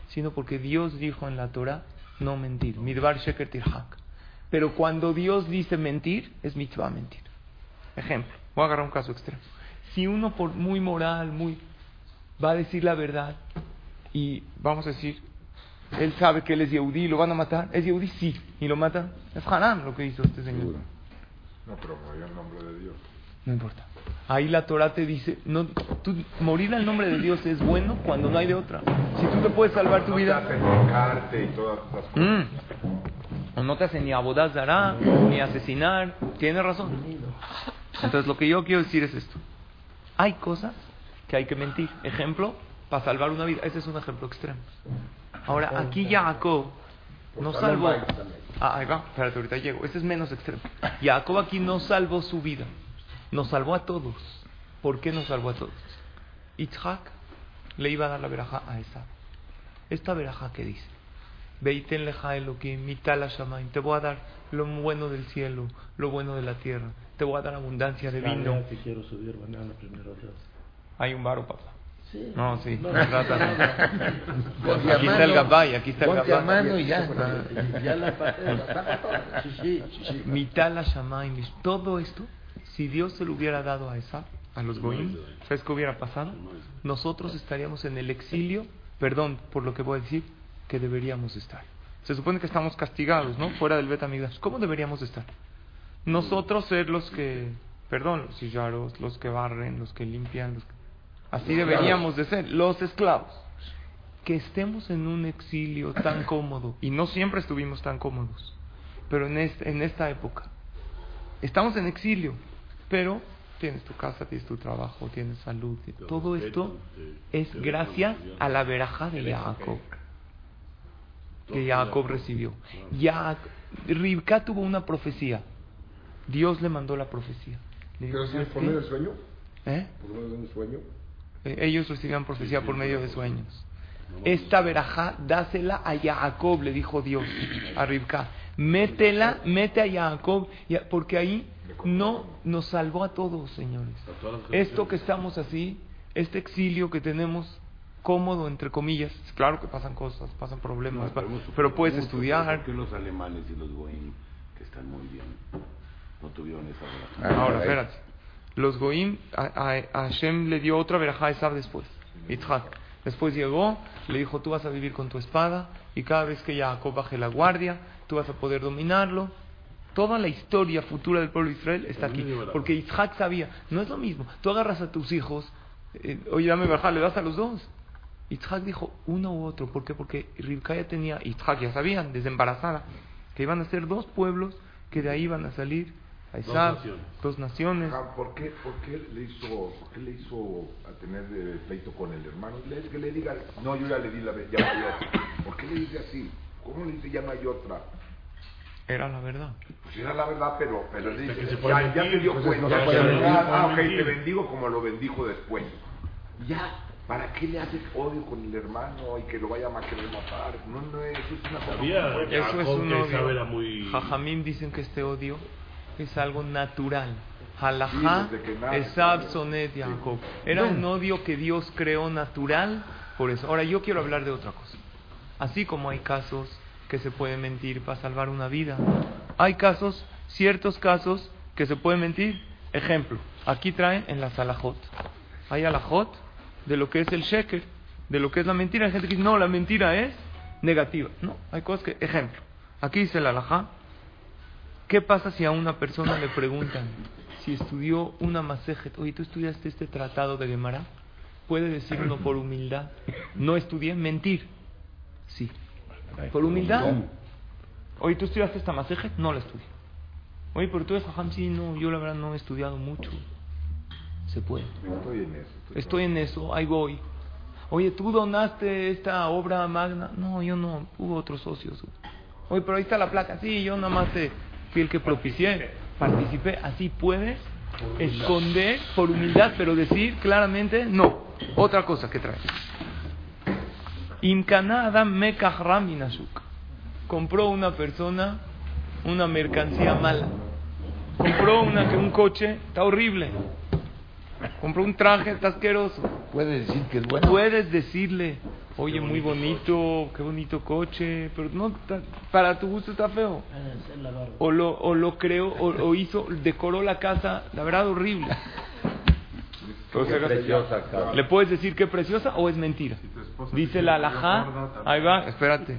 sino 0.09 0.33
porque 0.33 0.59
Dios 0.59 0.99
dijo 0.99 1.29
en 1.29 1.37
la 1.37 1.49
Torah 1.49 1.85
no 2.21 2.37
mentir. 2.37 2.79
Midbar 2.79 3.19
sheker 3.19 3.49
tirhak. 3.49 3.97
Pero 4.51 4.75
cuando 4.75 5.13
Dios 5.13 5.49
dice 5.49 5.77
mentir, 5.77 6.33
es 6.43 6.57
mitzvah 6.57 6.91
mentir. 6.91 7.23
Ejemplo, 7.97 8.33
voy 8.55 8.63
a 8.63 8.67
agarrar 8.67 8.85
un 8.85 8.93
caso 8.93 9.13
extremo. 9.13 9.41
Si 9.95 10.07
uno 10.07 10.35
por 10.35 10.55
muy 10.55 10.81
moral, 10.81 11.33
muy 11.33 11.59
va 12.43 12.51
a 12.51 12.55
decir 12.55 12.85
la 12.85 12.95
verdad 12.95 13.35
y 14.13 14.43
vamos 14.61 14.87
a 14.87 14.91
decir, 14.91 15.21
él 15.99 16.13
sabe 16.19 16.43
que 16.43 16.53
él 16.53 16.61
es 16.61 16.71
Yehudi, 16.71 17.09
lo 17.09 17.17
van 17.17 17.31
a 17.31 17.35
matar, 17.35 17.69
es 17.73 17.85
Yehudi 17.85 18.09
sí, 18.19 18.39
y 18.61 18.69
lo 18.69 18.77
mata, 18.77 19.13
es 19.35 19.47
Haram 19.47 19.85
lo 19.85 19.95
que 19.95 20.05
hizo 20.05 20.23
este 20.23 20.43
señor. 20.43 20.75
No, 21.67 21.77
pero 21.77 21.97
morir 22.07 22.23
en 22.23 22.35
nombre 22.35 22.63
de 22.65 22.79
Dios. 22.79 22.95
No 23.45 23.53
importa. 23.53 23.87
Ahí 24.29 24.49
la 24.49 24.67
Torah 24.67 24.93
te 24.93 25.07
dice, 25.07 25.39
no, 25.45 25.67
tú, 26.03 26.17
morir 26.41 26.75
al 26.75 26.85
nombre 26.85 27.09
de 27.09 27.19
Dios 27.19 27.45
es 27.47 27.61
bueno 27.61 27.97
cuando 28.05 28.29
no 28.29 28.39
hay 28.39 28.47
de 28.47 28.55
otra. 28.55 28.81
Si 29.21 29.27
tú 29.27 29.41
te 29.41 29.51
puedes 29.51 29.73
salvar 29.73 30.05
tu 30.05 30.15
vida... 30.15 30.43
te 31.31 31.45
y 31.45 31.49
todas 31.49 31.79
esas 31.79 31.91
cosas. 31.91 32.11
Mm. 32.17 33.59
O 33.59 33.63
no 33.63 33.77
te 33.77 33.85
hacen 33.85 34.05
ni 34.05 34.13
abodazará, 34.13 34.97
ni 35.29 35.41
asesinar. 35.41 36.15
Tienes 36.39 36.63
razón. 36.63 36.91
Entonces 38.03 38.27
lo 38.27 38.37
que 38.37 38.49
yo 38.49 38.65
quiero 38.65 38.83
decir 38.83 39.05
es 39.05 39.15
esto. 39.15 39.39
Hay 40.17 40.35
cosas 40.35 40.75
que 41.29 41.37
hay 41.37 41.47
que 41.47 41.57
mentir. 41.57 41.89
Ejemplo, 42.03 42.55
para 42.91 43.05
salvar 43.05 43.31
una 43.31 43.45
vida. 43.45 43.61
Ese 43.63 43.79
es 43.79 43.87
un 43.87 43.97
ejemplo 43.97 44.27
extremo. 44.27 44.59
Ahora, 45.47 45.73
aquí 45.79 46.07
Jacob 46.09 46.67
no 47.41 47.53
salvó... 47.53 47.93
Ah, 48.59 48.79
ahí 48.79 48.87
va, 48.87 49.05
espérate, 49.09 49.37
ahorita 49.37 49.57
llego. 49.59 49.85
Este 49.85 49.99
es 49.99 50.05
menos 50.05 50.33
extremo. 50.33 50.63
Jacob 51.03 51.39
aquí 51.39 51.61
no 51.61 51.79
salvó 51.81 52.23
su 52.23 52.41
vida, 52.41 52.65
nos 53.31 53.49
salvó 53.49 53.75
a 53.75 53.85
todos. 53.85 54.15
¿Por 54.81 55.01
qué 55.01 55.13
nos 55.13 55.27
salvó 55.27 55.51
a 55.51 55.55
todos? 55.55 55.73
Itzhak 56.57 57.01
le 57.77 57.91
iba 57.91 58.07
a 58.07 58.09
dar 58.09 58.21
la 58.21 58.29
veraja 58.29 58.63
a 58.67 58.81
esa. 58.81 59.05
Esta 59.91 60.15
veraja 60.15 60.53
que 60.53 60.65
dice, 60.65 60.87
Veiten 61.61 62.05
leja 62.05 62.35
que 62.59 62.77
mitala 62.77 63.29
shamaim, 63.29 63.69
te 63.69 63.81
voy 63.81 63.97
a 63.97 64.01
dar 64.01 64.19
lo 64.51 64.67
bueno 64.67 65.09
del 65.09 65.25
cielo, 65.27 65.69
lo 65.97 66.11
bueno 66.11 66.35
de 66.35 66.43
la 66.43 66.55
tierra, 66.55 66.93
te 67.17 67.25
voy 67.25 67.39
a 67.39 67.43
dar 67.43 67.55
abundancia 67.55 68.11
de 68.11 68.21
vino. 68.21 68.63
Hay 70.99 71.15
un 71.15 71.23
varo, 71.23 71.47
papá. 71.47 71.76
No, 72.35 72.59
sí. 72.63 72.79
No, 72.81 72.91
aquí 72.91 75.07
está 75.07 75.25
el 75.25 75.35
gabay, 75.35 75.75
aquí 75.75 75.91
está 75.91 76.05
el 76.05 76.15
gabay. 76.15 76.45
mano 76.45 76.79
y 76.79 76.87
ya. 76.87 77.07
ya 77.83 77.97
la 77.97 78.15
sí, 79.61 79.83
sí, 79.91 80.23
Mitala 80.25 80.83
Shamaim. 80.83 81.45
Todo 81.63 81.99
esto, 81.99 82.25
si 82.75 82.89
Dios 82.89 83.13
se 83.15 83.25
lo 83.25 83.33
hubiera 83.33 83.63
dado 83.63 83.91
a 83.91 83.99
esa, 83.99 84.25
a 84.55 84.63
los 84.63 84.79
Goim, 84.79 85.17
¿sabes 85.49 85.63
qué 85.63 85.73
hubiera 85.73 85.99
pasado? 85.99 86.33
Nosotros 86.83 87.35
estaríamos 87.35 87.85
en 87.85 87.99
el 87.99 88.11
exilio, 88.11 88.67
perdón 88.99 89.39
por 89.53 89.65
lo 89.65 89.75
que 89.75 89.83
voy 89.83 89.99
a 89.99 90.03
decir, 90.03 90.23
que 90.69 90.79
deberíamos 90.79 91.37
estar. 91.37 91.63
Se 92.05 92.15
supone 92.15 92.39
que 92.39 92.47
estamos 92.47 92.77
castigados, 92.77 93.37
¿no? 93.37 93.51
Fuera 93.51 93.77
del 93.77 93.89
Betamigdash. 93.89 94.39
¿Cómo 94.39 94.59
deberíamos 94.59 95.03
estar? 95.03 95.25
Nosotros 96.05 96.67
ser 96.67 96.89
los 96.89 97.11
que, 97.11 97.51
perdón, 97.91 98.27
los 98.27 98.37
sillaros, 98.37 98.99
los 99.01 99.19
que 99.19 99.29
barren, 99.29 99.81
los 99.81 99.93
que 99.93 100.07
limpian, 100.07 100.55
los 100.55 100.65
que 100.65 100.76
Así 101.37 101.55
deberíamos 101.55 102.17
de 102.17 102.25
ser, 102.25 102.51
los 102.51 102.81
esclavos. 102.81 103.31
Que 104.25 104.37
estemos 104.37 104.89
en 104.91 105.07
un 105.07 105.27
exilio 105.27 105.93
tan 105.93 106.25
cómodo, 106.25 106.77
y 106.81 106.91
no 106.91 107.07
siempre 107.07 107.41
estuvimos 107.41 107.83
tan 107.83 107.99
cómodos, 107.99 108.57
pero 109.09 109.27
en, 109.27 109.39
este, 109.39 109.71
en 109.71 109.83
esta 109.83 110.11
época. 110.11 110.51
Estamos 111.43 111.77
en 111.77 111.87
exilio, 111.87 112.35
pero 112.89 113.21
tienes 113.61 113.83
tu 113.85 113.95
casa, 113.95 114.25
tienes 114.27 114.47
tu 114.47 114.57
trabajo, 114.57 115.09
tienes 115.13 115.39
salud. 115.39 115.79
Todo 116.09 116.35
esto 116.37 116.77
es 117.33 117.55
gracias 117.55 118.17
a 118.39 118.49
la 118.49 118.65
veraja 118.65 119.11
de 119.11 119.33
Jacob, 119.33 119.79
que 121.47 121.69
Jacob 121.69 122.07
recibió. 122.09 122.53
Ya, 122.99 123.37
Ribka 123.87 124.45
tuvo 124.45 124.63
una 124.63 124.85
profecía. 124.87 125.43
Dios 126.27 126.61
le 126.63 126.69
mandó 126.69 126.97
la 126.97 127.09
profecía. 127.09 127.59
Le 128.01 128.07
dijo, 128.07 128.19
¿Por 128.53 128.63
medio 128.63 128.81
del 128.81 128.89
sueño? 128.89 129.11
¿Eh? 129.67 129.87
¿Por 130.01 130.11
medio 130.11 130.29
de 130.29 130.37
un 130.37 130.49
sueño? 130.49 130.79
Eh, 131.47 131.57
ellos 131.61 131.89
recibían 131.89 132.25
profecía 132.25 132.63
por 132.63 132.77
medio 132.77 133.01
de 133.01 133.09
sueños. 133.09 133.65
Esta 134.25 134.61
verajá, 134.61 135.15
dásela 135.27 135.83
a 135.85 135.99
Jacob, 135.99 136.63
le 136.63 136.73
dijo 136.73 137.03
Dios 137.03 137.25
a 137.77 137.85
Ribka. 137.87 138.29
Métela, 138.57 139.41
mete 139.45 139.81
a 139.83 140.11
Jacob, 140.11 140.49
porque 140.91 141.19
ahí 141.19 141.47
no 141.85 142.27
nos 142.45 142.67
salvó 142.67 143.05
a 143.05 143.11
todos, 143.11 143.51
señores. 143.51 143.95
Esto 144.51 144.89
que 144.89 144.97
estamos 144.97 145.37
así, 145.39 145.79
este 146.15 146.39
exilio 146.39 146.91
que 146.91 147.01
tenemos 147.01 147.61
cómodo, 148.03 148.47
entre 148.49 148.71
comillas, 148.71 149.13
claro 149.35 149.61
que 149.61 149.67
pasan 149.67 149.95
cosas, 149.95 150.31
pasan 150.39 150.61
problemas, 150.61 151.13
pero, 151.55 151.75
puedes 151.75 151.99
estudiar. 151.99 152.65
¿Por 152.65 152.75
los 152.75 152.93
alemanes 152.93 153.43
y 153.51 153.57
los 153.57 153.71
goim, 153.73 154.13
que 154.57 154.65
están 154.65 154.89
muy 154.89 155.07
bien, 155.09 155.27
no 156.23 156.29
tuvieron 156.29 156.65
esa 156.69 157.37
Ahora, 157.37 157.61
espérate. 157.61 157.95
Los 158.57 158.79
Goim, 158.79 159.19
a, 159.37 159.83
Hashem 159.93 160.49
le 160.49 160.61
dio 160.61 160.79
otra 160.79 160.97
verajá 160.97 161.31
Esab 161.31 161.53
después, 161.53 161.87
Yitzhak. 162.27 162.65
Después 163.05 163.35
llegó, 163.35 163.79
le 164.09 164.19
dijo, 164.19 164.41
tú 164.41 164.51
vas 164.51 164.65
a 164.65 164.71
vivir 164.71 164.93
con 164.93 165.09
tu 165.09 165.19
espada 165.19 165.69
y 165.95 166.03
cada 166.03 166.25
vez 166.25 166.43
que 166.43 166.59
Jacob 166.59 166.95
baje 166.95 167.19
la 167.19 167.29
guardia, 167.29 167.79
tú 168.07 168.17
vas 168.17 168.29
a 168.29 168.33
poder 168.33 168.63
dominarlo. 168.63 169.31
Toda 169.95 170.19
la 170.19 170.29
historia 170.29 170.83
futura 170.83 171.21
del 171.21 171.31
pueblo 171.31 171.51
de 171.51 171.57
Israel 171.57 171.87
está 171.87 172.07
aquí. 172.07 172.27
Porque 172.53 172.75
Yitzhak 172.75 173.17
sabía, 173.17 173.51
no 173.71 173.83
es 173.83 173.89
lo 173.91 173.99
mismo. 173.99 174.27
Tú 174.41 174.51
agarras 174.51 174.81
a 174.81 174.91
tus 174.91 175.13
hijos, 175.13 175.51
eh, 175.95 176.19
oye, 176.33 176.49
dame 176.49 176.67
verajá, 176.67 176.91
le 176.91 177.01
das 177.01 177.17
a 177.17 177.23
los 177.23 177.37
dos. 177.37 177.69
Yitzhak 178.31 178.65
dijo 178.65 178.91
uno 179.07 179.33
u 179.33 179.45
otro. 179.45 179.67
¿Por 179.67 179.85
qué? 179.85 179.95
Porque 179.95 180.31
Rivka 180.39 180.75
ya 180.75 180.89
tenía, 180.89 181.19
Yitzhak 181.21 181.61
ya 181.61 181.73
sabían, 181.73 182.13
desde 182.15 182.31
embarazada, 182.31 182.85
que 183.35 183.43
iban 183.43 183.61
a 183.61 183.67
ser 183.67 183.87
dos 183.87 184.07
pueblos 184.07 184.57
que 184.91 185.03
de 185.03 185.11
ahí 185.11 185.25
iban 185.25 185.45
a 185.45 185.53
salir 185.53 185.93
dos 186.33 186.55
naciones. 186.55 187.01
Dos 187.23 187.39
naciones. 187.39 187.93
¿por, 188.17 188.35
qué, 188.35 188.53
¿Por 188.63 188.75
qué 188.85 189.07
le 189.13 189.23
hizo, 189.23 189.73
por 189.81 189.91
qué 189.91 190.01
le 190.01 190.11
hizo 190.13 190.69
a 190.89 190.93
tener 191.01 191.25
eh, 191.33 191.61
pleito 191.67 191.93
con 191.93 192.13
el 192.13 192.25
hermano? 192.25 192.57
Le, 192.69 192.83
que 192.83 192.99
le 192.99 193.11
diga, 193.11 193.35
no, 193.63 193.77
yo 193.77 193.87
ya 193.87 193.99
le 193.99 194.11
di 194.11 194.21
la 194.21 194.33
ya 194.33 194.75
mayor. 194.75 194.93
¿Por 195.45 195.57
qué 195.57 195.67
le 195.67 195.75
dice 195.81 195.99
así? 195.99 196.31
¿Cómo 196.65 196.85
le 196.85 196.93
dice 196.93 197.11
ya 197.11 197.23
no 197.23 197.31
hay 197.31 197.47
otra? 197.47 197.81
Era 198.89 199.09
la 199.09 199.21
verdad. 199.21 199.53
Pues 199.83 199.97
era 199.97 200.15
la 200.15 200.27
verdad, 200.27 200.57
pero, 200.59 200.85
pero 200.93 201.17
dice, 201.17 201.59
ya, 201.63 201.95
ya 201.95 202.03
te 202.03 202.19
dio 202.21 202.35
pues 202.35 202.45
cuenta. 202.45 202.85
ah, 202.85 203.67
ok, 203.73 203.77
te 203.77 204.03
bendigo 204.03 204.47
como 204.47 204.69
lo 204.69 204.81
bendijo 204.81 205.27
después. 205.27 205.65
Ya, 206.47 206.85
¿para 207.09 207.33
qué 207.33 207.49
le 207.49 207.61
haces 207.61 207.81
odio 207.97 208.25
con 208.27 208.45
el 208.45 208.55
hermano 208.55 209.19
y 209.19 209.23
que 209.23 209.39
lo 209.39 209.49
vaya 209.49 209.69
a 209.69 209.81
querer 209.81 210.07
matar? 210.07 210.55
No, 210.69 210.83
no, 210.83 211.03
eso 211.03 211.19
es 211.19 211.51
una 211.51 211.67
Sabía, 211.67 212.23
Eso 212.31 212.61
es 212.61 212.69
un 212.69 212.93
odio. 212.93 213.91
Jajamín 213.91 214.45
dicen 214.45 214.71
que 214.71 214.83
este 214.83 215.03
odio 215.03 215.37
es 216.05 216.17
algo 216.19 216.43
natural. 216.43 217.15
Halajá, 217.61 218.29
Esab, 218.73 219.29
Sonet, 219.31 219.73
Jacob. 219.75 220.19
Era 220.45 220.65
un 220.65 220.85
odio 220.85 221.25
que 221.25 221.37
Dios 221.37 221.73
creó 221.75 222.11
natural 222.11 222.85
por 223.17 223.31
eso. 223.31 223.47
Ahora 223.47 223.63
yo 223.63 223.83
quiero 223.83 224.01
hablar 224.01 224.25
de 224.25 224.31
otra 224.31 224.53
cosa. 224.53 224.77
Así 225.39 225.65
como 225.65 225.91
hay 225.91 226.01
casos 226.01 226.49
que 226.89 226.99
se 226.99 227.11
puede 227.11 227.37
mentir 227.37 227.81
para 227.83 228.01
salvar 228.01 228.29
una 228.29 228.49
vida, 228.49 228.77
hay 229.39 229.55
casos, 229.55 230.05
ciertos 230.29 230.79
casos 230.79 231.31
que 231.55 231.67
se 231.67 231.77
puede 231.77 231.97
mentir. 231.99 232.43
Ejemplo, 232.73 233.19
aquí 233.47 233.73
traen 233.73 234.05
en 234.07 234.21
la 234.21 234.31
salajot. 234.31 234.77
Hay 235.49 235.65
alajot 235.65 236.15
de 236.67 236.77
lo 236.77 236.91
que 236.91 237.01
es 237.01 237.09
el 237.09 237.23
sheker, 237.23 237.63
de 238.09 238.21
lo 238.21 238.31
que 238.31 238.41
es 238.41 238.47
la 238.47 238.55
mentira. 238.55 238.87
Hay 238.87 238.93
gente 238.93 239.09
que 239.09 239.15
dice, 239.15 239.25
no, 239.25 239.39
la 239.39 239.49
mentira 239.49 239.97
es 239.97 240.15
negativa. 240.63 241.09
No, 241.23 241.37
hay 241.53 241.63
cosas 241.63 241.85
que, 241.85 241.97
ejemplo, 242.01 242.41
aquí 242.81 243.01
dice 243.01 243.19
el 243.19 243.27
alajá. 243.27 243.67
¿Qué 244.89 245.01
pasa 245.01 245.33
si 245.33 245.45
a 245.45 245.51
una 245.51 245.79
persona 245.79 246.17
le 246.19 246.29
preguntan 246.29 246.85
si 247.45 247.55
estudió 247.55 248.15
una 248.21 248.43
masejet? 248.43 248.97
Oye, 248.99 249.13
¿tú 249.13 249.23
estudiaste 249.23 249.69
este 249.69 249.89
tratado 249.89 250.37
de 250.37 250.47
Gemara? 250.47 250.83
Puede 251.49 251.69
decirlo 251.69 252.19
por 252.19 252.37
humildad. 252.37 252.91
No 253.35 253.57
estudié, 253.57 253.95
mentir. 253.95 254.47
Sí. 255.27 255.51
Por 256.31 256.45
humildad. 256.45 257.03
Oye, 257.99 258.15
¿tú 258.15 258.27
estudiaste 258.27 258.59
esta 258.59 258.73
masejet? 258.73 259.13
No 259.19 259.33
la 259.33 259.41
estudié. 259.41 259.67
Oye, 260.55 260.69
pero 260.69 260.87
tú 260.87 260.95
eres 260.95 261.07
Jajam, 261.07 261.33
sí, 261.33 261.49
no, 261.49 261.77
yo 261.77 261.91
la 261.91 261.99
verdad 261.99 262.15
no 262.15 262.35
he 262.35 262.37
estudiado 262.37 262.77
mucho. 262.77 263.11
Se 264.29 264.41
puede. 264.41 264.65
Estoy 264.99 265.19
en 265.19 265.35
eso. 265.35 265.51
Estoy 265.75 266.05
en 266.05 266.17
eso, 266.17 266.55
ahí 266.55 266.65
voy. 266.65 266.99
Oye, 267.71 267.91
¿tú 267.91 268.13
donaste 268.13 268.91
esta 268.91 269.27
obra 269.29 269.67
magna? 269.67 270.13
No, 270.17 270.43
yo 270.43 270.55
no, 270.55 270.87
hubo 270.97 271.17
otros 271.17 271.41
socios. 271.41 271.83
Oye, 272.49 272.63
pero 272.63 272.77
ahí 272.77 272.85
está 272.85 272.97
la 272.97 273.11
placa. 273.11 273.39
Sí, 273.41 273.65
yo 273.65 273.77
nada 273.77 273.89
más 273.89 274.09
fui 274.11 274.31
que 274.89 275.01
propicié, 275.01 275.71
participé. 275.99 276.59
Así 276.63 276.89
puedes 276.91 277.39
esconder 277.99 278.79
por 278.95 279.11
humildad, 279.11 279.53
pero 279.57 279.75
decir 279.75 280.17
claramente 280.21 280.85
no. 280.85 281.25
Otra 281.57 281.85
cosa 281.85 282.11
que 282.11 282.19
trae. 282.19 282.37
Imkanada 284.21 285.05
Mekahraminashuk. 285.05 286.43
Compró 287.07 287.49
una 287.49 287.73
persona 287.73 288.41
una 289.07 289.27
mercancía 289.27 289.95
mala. 289.95 290.27
Compró 291.17 291.63
una, 291.63 291.83
un 291.97 292.11
coche, 292.11 292.59
está 292.69 292.85
horrible. 292.85 293.31
Compró 294.61 294.83
un 294.83 294.95
traje, 294.95 295.31
está 295.31 295.49
asqueroso. 295.49 296.03
Puedes 296.33 296.67
decir 296.67 296.83
que 296.91 296.99
es 296.99 297.07
bueno. 297.07 297.29
Puedes 297.29 297.71
decirle, 297.71 298.39
oye, 298.79 299.01
muy 299.01 299.21
bonito, 299.21 300.11
qué 300.15 300.23
bonito 300.23 300.61
coche, 300.61 301.31
pero 301.35 301.49
no, 301.53 301.73
para 302.31 302.59
tu 302.59 302.69
gusto 302.69 302.91
está 302.91 303.09
feo. 303.09 303.43
O 304.39 304.51
lo, 304.51 304.71
o 304.79 304.95
lo 304.95 305.19
creó, 305.19 305.49
o, 305.49 305.95
hizo, 305.95 306.27
decoró 306.43 306.83
la 306.83 306.99
casa, 306.99 307.45
la 307.53 307.63
verdad, 307.63 307.89
horrible. 307.89 308.29
¿Le 311.15 311.25
puedes 311.25 311.49
decir 311.51 311.75
que 311.75 311.87
preciosa 311.87 312.37
o 312.37 312.49
es 312.49 312.57
mentira? 312.57 312.99
Dice 313.53 313.81
la 313.83 313.95
alajá, 313.95 314.83
ahí 314.85 315.01
va, 315.03 315.27
espérate. 315.27 315.79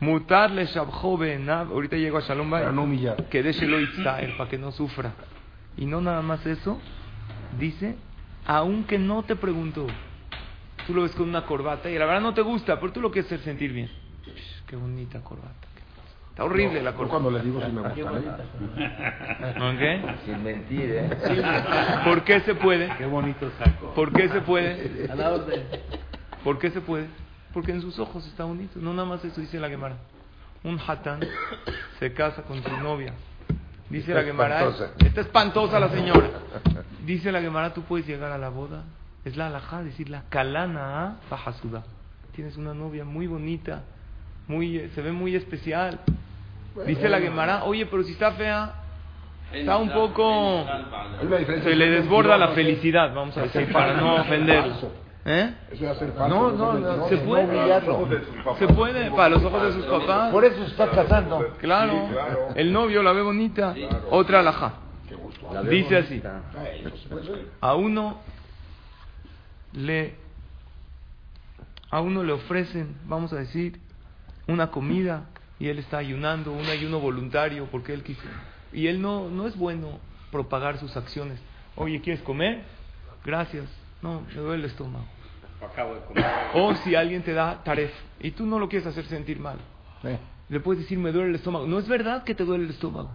Mutarle 0.00 0.66
joven 0.66 1.48
ahorita 1.48 1.96
llego 1.96 2.18
a 2.18 2.22
Shalom 2.22 2.50
Para 2.50 2.72
no 2.72 2.82
humillar. 2.82 3.28
Que 3.28 3.42
déjelo 3.42 3.78
para 4.36 4.50
que 4.50 4.58
no 4.58 4.72
sufra. 4.72 5.12
Y 5.76 5.86
no 5.86 6.00
nada 6.00 6.22
más 6.22 6.44
eso, 6.44 6.80
dice, 7.58 7.96
aunque 8.44 8.98
no 8.98 9.22
te 9.22 9.36
preguntó, 9.36 9.86
tú 10.86 10.94
lo 10.94 11.02
ves 11.02 11.12
con 11.12 11.28
una 11.28 11.44
corbata 11.44 11.90
y 11.90 11.98
la 11.98 12.06
verdad 12.06 12.20
no 12.20 12.34
te 12.34 12.42
gusta, 12.42 12.78
pero 12.80 12.92
tú 12.92 13.00
lo 13.00 13.10
quieres 13.10 13.30
hacer 13.30 13.44
sentir 13.44 13.72
bien. 13.72 13.90
qué 14.66 14.76
bonita 14.76 15.20
corbata. 15.20 15.68
Está 16.30 16.44
horrible 16.44 16.82
la 16.82 16.92
corbata. 16.92 17.10
Cuando 17.10 17.30
le 17.30 17.44
digo 17.44 17.60
si 17.60 17.72
me 17.72 17.82
gusta. 17.82 18.44
¿qué? 19.78 20.16
Sin 20.24 20.42
mentir, 20.42 20.90
¿eh? 20.90 21.10
¿Por 22.04 22.24
qué 22.24 22.40
se 22.40 22.54
puede? 22.54 22.88
Qué 22.96 23.04
bonito 23.04 23.50
saco. 23.58 23.92
¿Por 23.94 24.12
qué 24.12 24.28
se 24.28 24.40
puede? 24.40 25.10
A 25.10 25.14
la 25.14 25.30
orden. 25.32 25.62
¿Por 26.42 26.58
qué 26.58 26.70
se 26.70 26.80
puede? 26.80 27.06
Porque 27.52 27.72
en 27.72 27.82
sus 27.82 27.98
ojos 27.98 28.26
está 28.26 28.44
bonito. 28.44 28.78
No 28.80 28.94
nada 28.94 29.06
más 29.06 29.24
eso 29.24 29.40
dice 29.40 29.60
la 29.60 29.68
Gemara. 29.68 29.96
Un 30.64 30.80
hatán 30.86 31.20
se 31.98 32.14
casa 32.14 32.42
con 32.42 32.62
su 32.62 32.70
novia 32.78 33.12
Dice 33.92 34.14
la 34.14 34.22
Gemara, 34.22 34.72
está 35.04 35.20
espantosa 35.20 35.78
la 35.78 35.90
señora. 35.90 36.30
Dice 37.04 37.30
la 37.30 37.42
Gemara, 37.42 37.74
tú 37.74 37.82
puedes 37.82 38.06
llegar 38.06 38.32
a 38.32 38.38
la 38.38 38.48
boda. 38.48 38.84
Es 39.24 39.36
la 39.36 39.46
alajá, 39.46 39.82
decir 39.82 40.08
la 40.08 40.22
kalana 40.28 41.18
fajasuda. 41.28 41.84
Tienes 42.34 42.56
una 42.56 42.74
novia 42.74 43.04
muy 43.04 43.26
bonita, 43.26 43.82
muy, 44.48 44.90
se 44.94 45.02
ve 45.02 45.12
muy 45.12 45.36
especial. 45.36 46.00
Dice 46.86 47.08
la 47.08 47.20
Gemara, 47.20 47.64
oye, 47.64 47.86
pero 47.86 48.02
si 48.02 48.12
está 48.12 48.32
fea, 48.32 48.74
está 49.52 49.76
un 49.76 49.90
poco... 49.90 50.64
Se 51.62 51.76
le 51.76 51.90
desborda 51.90 52.36
la 52.36 52.48
felicidad, 52.48 53.14
vamos 53.14 53.36
a 53.36 53.42
decir, 53.42 53.70
para 53.70 53.94
no 53.94 54.16
ofender. 54.16 54.64
¿Eh? 55.24 55.54
Eso 55.70 55.84
va 55.84 55.92
a 55.92 55.94
ser 55.94 56.12
No, 56.16 56.50
no, 56.50 56.72
no, 56.72 57.08
se 57.08 57.18
puede. 57.18 57.80
Se 58.58 58.66
puede, 58.66 59.10
para 59.12 59.28
los 59.28 59.44
ojos 59.44 59.62
de 59.62 59.72
sus 59.72 59.86
papás. 59.86 60.32
Por 60.32 60.44
eso 60.44 60.64
se 60.64 60.70
está 60.72 60.90
casando. 60.90 61.46
Claro. 61.60 62.08
El 62.56 62.72
novio 62.72 63.04
la 63.04 63.12
ve 63.12 63.22
bonita. 63.22 63.72
Otra 64.10 64.40
alhaja. 64.40 64.74
Dice 65.70 65.98
así. 65.98 66.20
A 67.60 67.74
uno 67.74 68.31
le 69.72 70.14
a 71.90 72.00
uno 72.00 72.22
le 72.22 72.32
ofrecen, 72.32 72.96
vamos 73.06 73.32
a 73.32 73.36
decir, 73.36 73.78
una 74.46 74.70
comida 74.70 75.26
y 75.58 75.68
él 75.68 75.78
está 75.78 75.98
ayunando, 75.98 76.52
un 76.52 76.66
ayuno 76.66 77.00
voluntario 77.00 77.68
porque 77.70 77.92
él 77.92 78.02
quiso. 78.02 78.22
Y 78.72 78.86
él 78.86 79.00
no 79.02 79.28
no 79.28 79.46
es 79.46 79.56
bueno 79.56 79.98
propagar 80.30 80.78
sus 80.78 80.96
acciones. 80.96 81.38
Oye, 81.76 82.00
¿quieres 82.00 82.22
comer? 82.22 82.62
Gracias 83.24 83.66
no, 84.02 84.22
me 84.34 84.34
duele 84.34 84.64
el 84.64 84.70
estómago. 84.70 85.04
O 86.54 86.74
si 86.74 86.94
alguien 86.96 87.22
te 87.22 87.32
da 87.32 87.62
taref 87.62 87.92
y 88.20 88.32
tú 88.32 88.44
no 88.44 88.58
lo 88.58 88.68
quieres 88.68 88.86
hacer 88.86 89.04
sentir 89.06 89.38
mal, 89.38 89.58
le 90.48 90.60
puedes 90.60 90.82
decir, 90.82 90.98
me 90.98 91.12
duele 91.12 91.30
el 91.30 91.34
estómago. 91.36 91.66
No 91.66 91.78
es 91.78 91.86
verdad 91.86 92.24
que 92.24 92.34
te 92.34 92.44
duele 92.44 92.64
el 92.64 92.70
estómago. 92.70 93.10